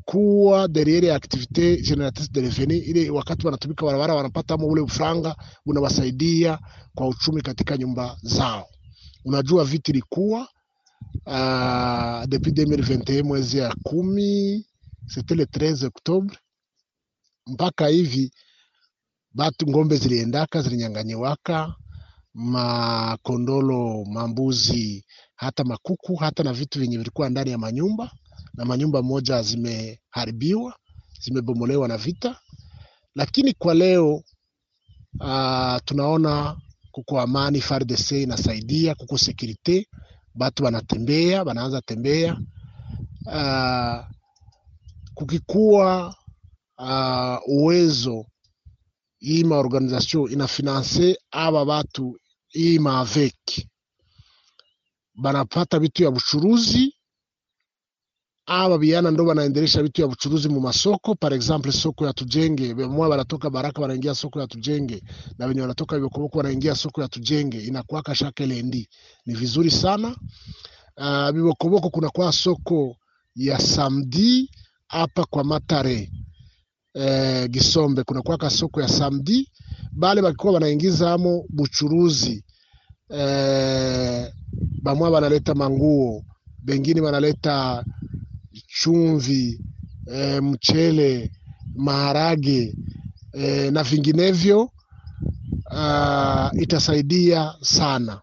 kuwa 0.05 0.69
derriere 0.69 1.07
ya 1.09 1.17
activite 1.17 1.77
generatrice 1.77 2.33
de 2.33 2.41
revenu, 2.41 2.75
ile 2.75 3.11
wakati 3.11 3.47
wanatumika 3.47 3.87
barabara 3.87 4.15
wanapata 4.15 4.55
ama 4.55 4.65
ule 4.67 4.81
ufranga 4.81 5.37
unawasaidia 5.67 6.59
kwa 6.95 7.09
uchumi 7.09 7.43
katika 7.43 7.77
nyumba 7.77 8.17
zao. 8.23 8.67
Unajua 9.25 9.65
viti 9.65 9.93
likuwa 9.93 10.49
uh, 11.27 12.25
depuis 12.29 12.53
2021 12.53 13.23
mwezi 13.23 13.59
ya 13.59 13.75
kumi 13.83 14.67
c'était 15.15 15.35
le 15.37 15.45
13 15.45 15.85
octobre 15.87 16.37
mpaka 17.47 17.87
hivi 17.89 18.33
batu 19.35 19.67
ngombe 19.69 19.97
ziliendaka 19.97 20.63
zilinyanganyiwaka, 20.63 21.75
makondolo, 22.35 24.05
mambuzi, 24.05 25.05
hata 25.37 25.65
makuku, 25.65 26.15
hata 26.17 26.43
na 26.43 26.53
vitu 26.53 26.79
vyenye 26.79 26.99
vilikuwa 26.99 27.31
ndani 27.31 27.51
ya 27.51 27.59
manyumba, 27.59 28.11
na 28.55 28.65
manyumba 28.65 29.03
moja 29.03 29.43
zimeharibiwa, 29.43 30.77
zimebomolewa 31.21 31.89
na 31.89 31.97
vita. 31.97 32.41
Lakini 33.15 33.53
kwa 33.53 33.75
leo 33.75 34.15
uh, 35.21 35.77
tunaona 35.85 36.57
kuko 36.91 37.21
amani, 37.21 37.61
FARDC 37.61 38.11
inasaidia, 38.13 38.95
kuko 38.95 39.19
sekurite, 39.19 39.89
batu 40.35 40.65
wanatembea, 40.65 41.43
wanaanza 41.43 41.81
tembea. 41.81 42.39
Uh, 43.27 44.05
kukikuwa 45.15 46.17
uh, 46.79 47.39
uwezo 47.49 48.27
hii 49.19 49.45
maorganization 49.45 50.33
inafinanse 50.33 51.19
aba 51.31 51.65
batu 51.65 52.19
hii 52.49 52.79
maaveki 52.79 53.69
banapata 55.15 55.79
vitu 55.79 56.03
ya 56.05 56.11
buchuruzi, 56.11 56.94
aba 58.47 58.79
biana 58.79 59.11
ndo 59.11 59.25
banaendelesha 59.25 59.83
vitu 59.83 60.01
ya 60.01 60.07
uchuruzi 60.07 60.49
mu 60.49 60.61
masoko. 60.61 61.15
Par 61.15 61.33
exemple 61.35 61.73
soko 61.73 62.07
ya 62.07 62.13
Tujenge, 62.13 62.75
bemwa 62.75 63.09
wanatoka 63.09 63.51
Baraka 63.51 63.83
wanaingia 63.83 64.15
soko 64.15 64.41
ya 64.41 64.47
Tujenge 64.47 65.03
na 65.39 65.47
wenye 65.47 65.61
wanatoka 65.61 65.99
Bikoboko 65.99 66.39
wanaingia 66.39 66.75
soko 66.75 67.03
ya 67.03 67.09
Tujenge, 67.09 67.61
inakuwa 67.61 68.15
shake 68.15 68.47
lendi. 68.47 68.89
Ni 69.27 69.35
vizuri 69.35 69.71
sana. 69.71 70.17
Uh, 70.97 71.31
Bibokoboko 71.31 71.91
kuna 71.91 72.09
kwa 72.11 72.33
soko 72.33 72.97
ya 73.37 73.59
samedi 73.59 74.51
hapa 74.89 75.25
kwa 75.25 75.45
Matare 75.45 76.11
eh, 76.95 77.49
Gisombe 77.51 78.03
kuna 78.05 78.23
kwaka 78.23 78.51
soko 78.51 78.81
ya 78.83 78.89
samedi, 78.89 79.51
bale 79.93 80.23
bakikuwa 80.23 80.53
wanaingiza 80.55 81.13
amo 81.13 81.45
buchuruzi 81.49 82.45
eh, 83.11 84.33
bamwa 84.83 85.11
banaleta 85.11 85.55
manguo, 85.55 86.25
bengine 86.63 87.01
banaleta 87.01 87.85
chumvi 88.81 89.61
e, 90.15 90.41
mchele, 90.41 91.33
maharage 91.77 92.75
e, 93.33 93.71
na 93.71 93.83
vinginevyo 93.83 94.71
uh, 95.71 96.63
itasaidia 96.63 97.55
sana. 97.61 98.21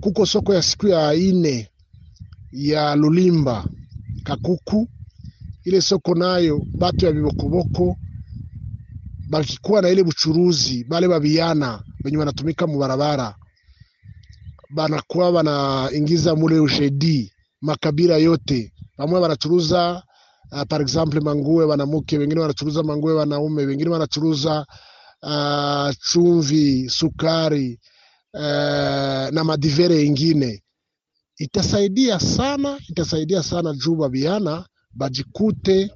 Kuko 0.00 0.26
soko 0.26 0.54
ya 0.54 0.62
siku 0.62 0.88
ya 0.88 1.14
ine 1.14 1.68
ya 2.52 2.94
Lulimba 2.96 3.64
Kakuku, 4.24 4.88
ile 5.64 5.80
soko 5.80 6.14
nayo 6.14 6.66
batu 6.78 7.06
ya 7.06 7.12
bibokoboko 7.12 7.96
bakikuwa 9.28 9.82
na 9.82 9.88
ile 9.88 10.04
buchuruzi, 10.04 10.84
bale 10.84 11.08
babiana 11.08 11.82
benye 12.04 12.16
banatumika 12.18 12.66
mubarabara 12.66 13.34
banakuwa 14.70 15.32
banaingiza 15.32 16.36
mule 16.36 16.58
ushedi 16.60 17.32
makabila 17.60 18.16
yote, 18.16 18.72
bamwe 18.98 19.20
banachuruza 19.20 20.02
uh, 20.52 20.62
par 20.68 20.80
exemple 20.80 21.20
mangue 21.20 21.64
wanamuke, 21.64 22.18
wengine 22.18 22.40
wanachuruza 22.40 22.82
mangue 22.82 23.12
wanaume, 23.12 23.64
wengine 23.64 23.90
wanachuruza 23.90 24.66
uh, 25.22 25.90
chumvi, 26.10 26.88
sukari 26.90 27.80
uh, 28.34 28.40
na 29.34 29.44
madivere 29.44 30.04
ingine. 30.04 30.62
Itasaidia 31.38 32.20
sana, 32.20 32.78
itasaidia 32.88 33.42
sana 33.42 33.72
juu 33.74 33.94
babiana 33.96 34.66
bajikute 34.94 35.90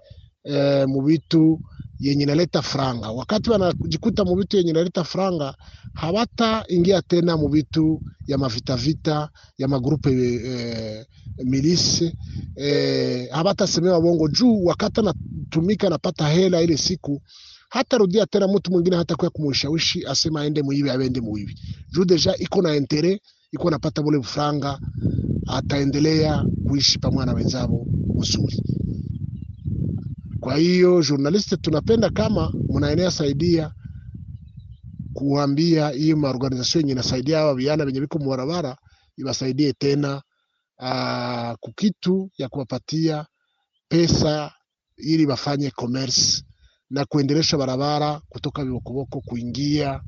uh, 0.45 0.85
mu 0.88 1.00
vitu 1.02 1.61
yenye 2.00 2.23
inaleta 2.23 2.62
franga. 2.62 3.11
Wakati 3.11 3.50
wanajikuta 3.50 4.25
mu 4.25 4.37
vitu 4.37 4.57
yenye 4.57 4.71
inaleta 4.71 5.04
franga, 5.04 5.54
hawata 5.95 6.64
ingia 6.69 7.02
tena 7.02 7.37
mu 7.37 7.49
vitu 7.49 8.00
ya 8.26 8.38
mavita 8.38 8.76
vita 8.76 9.28
ya 9.59 9.69
magrupe 9.69 10.11
eh, 10.35 11.07
milisi 11.45 12.12
eh, 12.57 13.28
hawatasemewa 13.30 14.00
bongo 14.00 14.28
juu 14.28 14.64
wakati 14.64 15.00
anatumika 15.00 15.87
anapata 15.87 16.28
hela 16.28 16.62
ile 16.62 16.76
siku 16.76 17.23
hata 17.69 17.99
rudia 17.99 18.26
tena 18.26 18.49
mtu 18.49 18.71
mwingine 18.71 18.97
hata 18.97 19.16
kwa 19.16 19.30
kumshawishi 19.30 20.07
asema 20.07 20.40
aende 20.40 20.62
muibi 20.62 20.90
aende 20.90 21.21
muibi 21.21 21.54
juu 21.92 22.04
deja 22.04 22.37
iko 22.38 22.62
na 22.62 22.76
intere 22.76 23.21
iko 23.52 23.71
napata 23.71 24.02
bule 24.02 24.23
franga 24.23 24.78
ataendelea 25.47 26.45
kuishi 26.69 26.99
pamoja 26.99 27.26
na 27.26 27.33
wenzao 27.33 27.87
mzuri. 28.19 28.62
Kwa 30.40 30.56
hiyo 30.56 31.02
journalist, 31.02 31.61
tunapenda 31.61 32.11
kama 32.11 32.52
mnaenea 32.68 33.11
saidia 33.11 33.73
kuambia 35.12 35.88
hii 35.88 36.14
maorganization 36.14 36.80
yenye 36.82 36.92
inasaidia 36.92 37.38
hawa 37.38 37.54
vijana 37.54 37.85
wenye 37.85 38.00
viko 38.00 38.18
mbarabara 38.18 38.76
iwasaidie 39.16 39.73
tena 39.73 40.23
uh, 40.78 41.52
kukitu 41.61 42.30
ya 42.38 42.49
kuwapatia 42.49 43.26
pesa 43.88 44.52
ili 44.97 45.26
wafanye 45.26 45.70
commerce 45.70 46.44
na 46.90 47.04
kuendelesha 47.04 47.56
barabara 47.59 48.20
kutoka 48.28 48.64
Bibokoboko 48.64 49.20
kuingia 49.20 50.00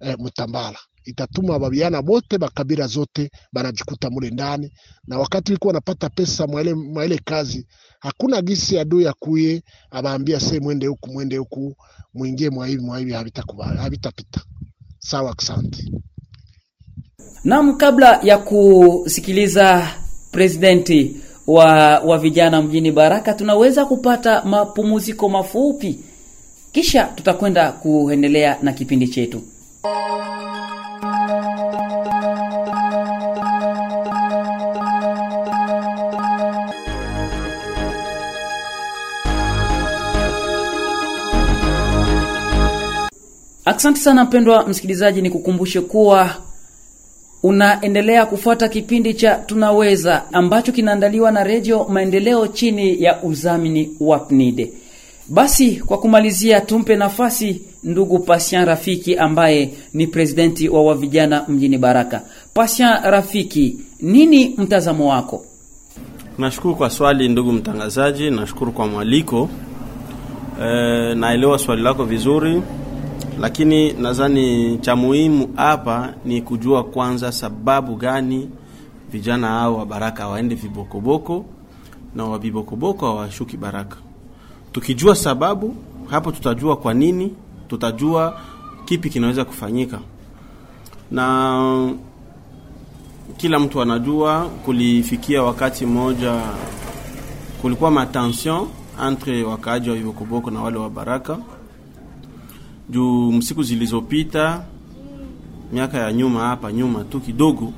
eh, 0.00 0.16
Mtambala 0.18 0.78
itatuma 1.06 1.58
babiana 1.58 2.02
bote 2.02 2.38
bakabila 2.38 2.86
zote 2.86 3.30
banajikuta 3.52 4.10
mule 4.10 4.30
ndani, 4.30 4.72
na 5.06 5.18
wakati 5.18 5.52
liko 5.52 5.68
wanapata 5.68 6.08
pesa 6.08 6.46
mwaile, 6.46 6.74
mwaile 6.74 7.20
kazi, 7.24 7.66
hakuna 8.00 8.42
gisi 8.42 8.78
adui 8.78 9.06
akuye 9.06 9.62
abaambia 9.90 10.40
se 10.40 10.60
mwende 10.60 10.86
huku 10.86 11.10
mwende 11.10 11.36
huku 11.36 11.76
mwingie 12.14 12.50
mwaivi 12.50 12.82
mwaivi, 12.82 13.12
havitakubali 13.12 13.78
havitapita. 13.78 14.40
Sawa, 14.98 15.34
asante. 15.38 15.90
Naam, 17.44 17.76
kabla 17.76 18.20
ya 18.22 18.38
kusikiliza 18.38 19.88
presidenti 20.32 21.16
wa, 21.46 21.98
wa 22.00 22.18
vijana 22.18 22.62
mjini 22.62 22.92
Baraka, 22.92 23.34
tunaweza 23.34 23.84
kupata 23.84 24.44
mapumziko 24.44 25.28
mafupi, 25.28 25.98
kisha 26.72 27.04
tutakwenda 27.04 27.72
kuendelea 27.72 28.58
na 28.62 28.72
kipindi 28.72 29.08
chetu. 29.08 29.42
Asante 43.66 44.00
sana 44.00 44.24
mpendwa 44.24 44.66
msikilizaji, 44.68 45.22
ni 45.22 45.30
kukumbushe 45.30 45.80
kuwa 45.80 46.34
unaendelea 47.42 48.26
kufuata 48.26 48.68
kipindi 48.68 49.14
cha 49.14 49.34
Tunaweza 49.34 50.32
ambacho 50.32 50.72
kinaandaliwa 50.72 51.30
na 51.30 51.44
Redio 51.44 51.84
Maendeleo 51.84 52.46
chini 52.46 53.02
ya 53.02 53.22
uzamini 53.22 53.96
wa 54.00 54.18
PNIDE. 54.18 54.72
Basi 55.28 55.76
kwa 55.76 55.98
kumalizia, 55.98 56.60
tumpe 56.60 56.96
nafasi 56.96 57.62
ndugu 57.84 58.18
Pasian 58.18 58.64
Rafiki 58.64 59.16
ambaye 59.16 59.70
ni 59.94 60.06
presidenti 60.06 60.68
wa 60.68 60.82
wavijana 60.82 61.44
mjini 61.48 61.78
Baraka. 61.78 62.22
Pasian 62.54 63.02
Rafiki, 63.04 63.76
nini 64.00 64.54
mtazamo 64.58 65.10
wako? 65.10 65.44
Nashukuru 66.38 66.76
kwa 66.76 66.90
swali 66.90 67.28
ndugu 67.28 67.52
mtangazaji, 67.52 68.30
nashukuru 68.30 68.72
kwa 68.72 68.86
mwaliko. 68.86 69.48
E, 70.62 71.14
naelewa 71.14 71.58
swali 71.58 71.82
lako 71.82 72.04
vizuri 72.04 72.62
lakini 73.40 73.92
nadhani 73.92 74.78
cha 74.78 74.96
muhimu 74.96 75.48
hapa 75.56 76.14
ni 76.24 76.42
kujua 76.42 76.84
kwanza 76.84 77.32
sababu 77.32 77.96
gani 77.96 78.50
vijana 79.10 79.48
hao 79.48 79.76
wa 79.76 79.86
Baraka 79.86 80.28
waende 80.28 80.54
vibokoboko 80.54 81.44
na 82.14 82.24
wa 82.24 82.38
vibokoboko 82.38 83.06
hawashuki 83.06 83.56
Baraka. 83.56 83.96
Tukijua 84.72 85.14
sababu 85.16 85.74
hapo, 86.06 86.32
tutajua 86.32 86.76
kwa 86.76 86.94
nini, 86.94 87.34
tutajua 87.68 88.40
kipi 88.84 89.10
kinaweza 89.10 89.44
kufanyika, 89.44 89.98
na 91.10 91.90
kila 93.36 93.58
mtu 93.58 93.82
anajua 93.82 94.48
kulifikia 94.64 95.42
wakati 95.42 95.86
mmoja 95.86 96.40
kulikuwa 97.62 97.90
matension 97.90 98.68
entre 99.08 99.44
wakaaji 99.44 99.90
wa 99.90 99.96
vibokoboko 99.96 100.50
na 100.50 100.60
wale 100.62 100.78
wa 100.78 100.90
Baraka 100.90 101.38
juu 102.90 103.32
msiku 103.32 103.62
zilizopita 103.62 104.62
miaka 105.72 105.98
ya 105.98 106.12
nyuma 106.12 106.40
hapa 106.40 106.72
nyuma 106.72 107.04
tu 107.04 107.20
kidogo, 107.20 107.72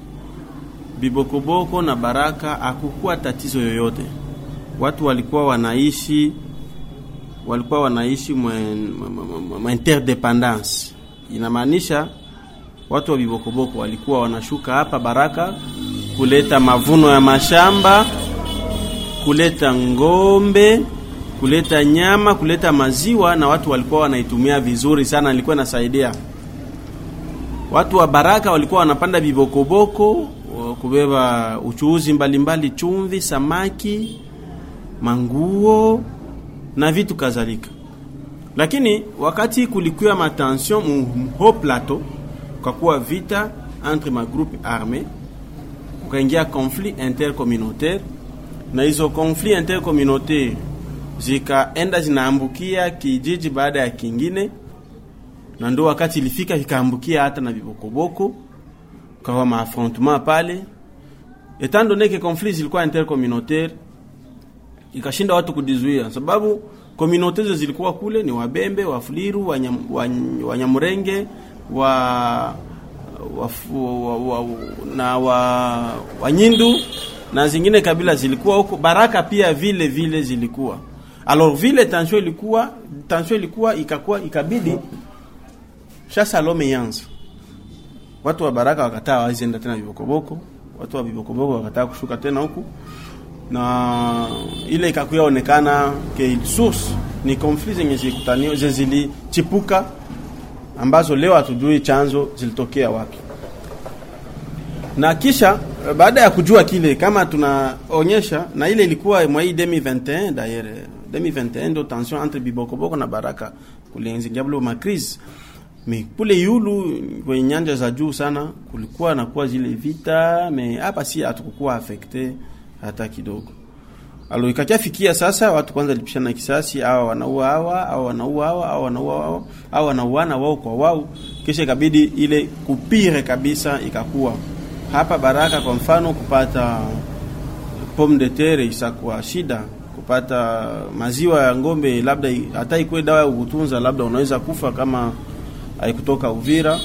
Bibokoboko 1.01 1.83
na 1.83 1.97
Baraka 1.97 2.61
akukuwa 2.62 3.16
tatizo 3.16 3.61
yoyote. 3.61 4.03
Watu 4.81 5.07
walikuwa 5.07 5.47
wanaishi 5.47 6.33
walikuwa 7.47 7.81
wanaishi 7.81 8.35
mwa. 8.35 8.53
Inamaanisha 11.35 12.09
watu 12.90 13.12
wa 13.12 13.18
Bibokoboko 13.18 13.79
walikuwa 13.79 14.21
wanashuka 14.21 14.73
hapa 14.75 14.99
Baraka 14.99 15.55
kuleta 16.16 16.61
mavuno 16.61 17.09
ya 17.11 17.21
mashamba, 17.21 18.07
kuleta 19.25 19.75
ngombe 19.75 20.81
kuleta 21.40 21.85
nyama, 21.85 22.35
kuleta 22.35 22.72
maziwa, 22.72 23.37
na 23.37 23.48
watu 23.48 23.70
walikuwa 23.70 24.01
wanaitumia 24.01 24.61
vizuri 24.61 25.05
sana, 25.05 25.33
ilikuwa 25.33 25.57
inasaidia 25.57 26.12
watu 27.70 27.96
wa 27.96 28.07
Baraka. 28.07 28.53
Walikuwa 28.53 28.81
wanapanda 28.81 29.20
vibokoboko 29.20 30.29
kubeba 30.81 31.61
uchuuzi 31.61 32.12
mbalimbali, 32.12 32.70
chumvi, 32.70 33.20
samaki, 33.20 34.20
manguo 35.03 36.01
na 36.77 36.92
vitu 36.92 37.14
kadhalika. 37.14 37.68
Lakini 38.57 39.03
wakati 39.18 39.66
kulikuwa 39.66 40.14
matension 40.16 41.07
mho 41.38 41.53
plateau, 41.53 42.03
kwa 42.62 42.72
kuwa 42.72 42.98
vita 42.98 43.51
entre 43.92 44.11
magroupe 44.11 44.59
arme, 44.62 45.05
kukaingia 46.05 46.44
conflit 46.44 46.98
intercommunautaire, 46.98 48.01
na 48.74 48.83
hizo 48.83 49.09
conflit 49.09 49.59
intercommunautaire 49.59 50.57
zikaenda 51.18 52.00
zinaambukia 52.00 52.90
kijiji 52.90 53.50
baada 53.50 53.81
ya 53.81 53.90
kingine, 53.90 54.50
na 55.61 55.70
ndo 55.70 55.85
wakati 55.85 56.18
ilifika 56.18 56.57
ikaambukia 56.57 57.22
hata 57.22 57.40
na 57.40 57.52
vibokoboko, 57.52 58.35
kawa 59.22 59.46
maaffrontement 59.46 60.22
pale. 60.24 60.64
Etant 61.61 61.88
donne 61.88 62.09
que 62.09 62.18
conflit 62.18 62.54
zilikuwa 62.57 62.85
intercommunautaire, 62.85 63.74
ikashinda 64.94 65.35
watu 65.35 65.52
kudizuia, 65.52 66.11
sababu 66.11 66.62
communauté 66.96 67.42
hizo 67.42 67.54
zilikuwa 67.54 67.92
kule 67.92 68.22
ni 68.22 68.33
Wabembe, 68.33 68.85
Wafuliru, 68.85 69.48
Wanyam, 69.48 69.78
Wanyamurenge 70.44 71.26
wa, 71.72 71.88
wa, 73.37 73.50
wa, 73.74 74.16
wa, 74.18 74.46
na 74.96 75.18
wa, 75.18 75.94
Wanyindu 76.20 76.74
na 77.33 77.48
zingine 77.48 77.81
kabila 77.81 78.14
zilikuwa 78.14 78.57
huko. 78.57 78.76
Baraka 78.76 79.22
pia 79.22 79.54
vile 79.54 79.88
vile 79.88 80.22
zilikuwa 80.22 80.78
Alors 81.30 81.54
vile 81.56 81.84
tension 81.86 82.18
ilikuwa 82.18 82.70
tension 83.08 83.38
ilikuwa 83.38 83.74
ikakuwa 83.74 84.22
ikabidi 84.22 84.78
shasa 86.08 86.40
lome 86.42 86.70
yanza. 86.70 87.02
Watu 88.24 88.44
wa 88.44 88.52
Baraka 88.52 88.82
wakataa 88.82 89.18
wazienda 89.18 89.58
tena 89.58 89.76
vibokoboko, 89.76 90.38
watu 90.80 90.96
wa 90.96 91.02
vibokoboko 91.02 91.52
wakataa 91.54 91.86
kushuka 91.86 92.16
tena 92.16 92.40
huku, 92.40 92.64
na 93.50 94.26
ile 94.68 94.88
ikakuwa 94.88 95.22
onekana 95.24 95.92
ke 96.16 96.38
source 96.56 96.80
ni 97.24 97.36
konfli 97.36 97.74
zenye 97.74 97.96
zilikutanio 97.96 98.54
zilichipuka, 98.54 99.84
ambazo 100.80 101.16
leo 101.16 101.34
hatujui 101.34 101.80
chanzo 101.80 102.28
zilitokea 102.36 102.90
wapi. 102.90 103.18
Na 104.96 105.14
kisha 105.14 105.58
baada 105.96 106.20
ya 106.20 106.30
kujua 106.30 106.64
kile, 106.64 106.94
kama 106.94 107.26
tunaonyesha 107.26 108.44
na 108.54 108.68
ile 108.68 108.84
ilikuwa 108.84 109.28
mwa 109.28 109.42
hii 109.42 109.52
2021 109.52 110.30
d'ailleurs 110.32 110.97
2021 111.12 111.68
ndo 111.68 111.85
tension 111.85 112.23
entre 112.23 112.40
Bibokoboko 112.40 112.97
na 112.97 113.07
Baraka. 113.07 113.53
Kuliingia 113.92 114.44
blo 114.44 114.61
ma 114.61 114.75
crise 114.75 115.18
me 115.87 116.07
kule 116.16 116.35
yulu 116.40 117.03
kwenye 117.27 117.42
nyanja 117.42 117.75
za 117.77 117.90
juu 117.90 118.12
sana 118.12 118.47
kulikuwa 118.71 119.14
nakuwa 119.14 119.47
zile 119.47 119.68
vita 119.68 120.51
me 120.51 120.77
hapa 120.77 121.05
si 121.05 121.21
hatukukuwa 121.23 121.75
affecte 121.75 122.33
hata 122.81 123.09
kidogo. 123.09 123.53
Alo 124.31 124.49
ikachafikia 124.49 125.14
sasa 125.14 125.53
watu 125.53 125.73
kwanza 125.73 125.94
lipishana 125.94 126.33
kisasi, 126.33 126.81
hawa 126.81 127.05
wanaua 127.05 127.47
hawa, 127.47 127.77
hawa 127.79 128.05
wanaua 128.05 128.47
hawa, 128.47 128.66
hawa 128.66 128.83
wanaua 128.83 129.23
hawa, 129.23 129.42
hawa 129.71 129.87
wanauana 129.87 130.37
wao 130.37 130.57
kwa 130.57 130.75
wao, 130.75 131.09
kisha 131.47 131.62
ikabidi 131.62 132.03
ile 132.05 132.47
kupire 132.66 133.23
kabisa 133.23 133.81
ikakuwa. 133.81 134.35
Hapa 134.92 135.18
Baraka 135.18 135.61
kwa 135.61 135.75
mfano 135.75 136.12
kupata 136.12 136.81
pomme 137.97 138.18
de 138.18 138.29
terre 138.29 138.66
isakuwa 138.66 139.23
shida 139.23 139.62
kupata 140.12 140.68
maziwa 140.99 141.42
ya 141.42 141.55
ng'ombe, 141.57 142.03
labda 142.03 142.29
hata 142.53 142.79
ikuwe 142.79 143.03
dawa 143.03 143.21
ya 143.21 143.27
kutunza, 143.29 143.81
labda 143.81 144.05
unaweza 144.05 144.38
kufa 144.38 144.73
kama 144.73 145.12
haikutoka 145.81 146.31
Uvira. 146.31 146.81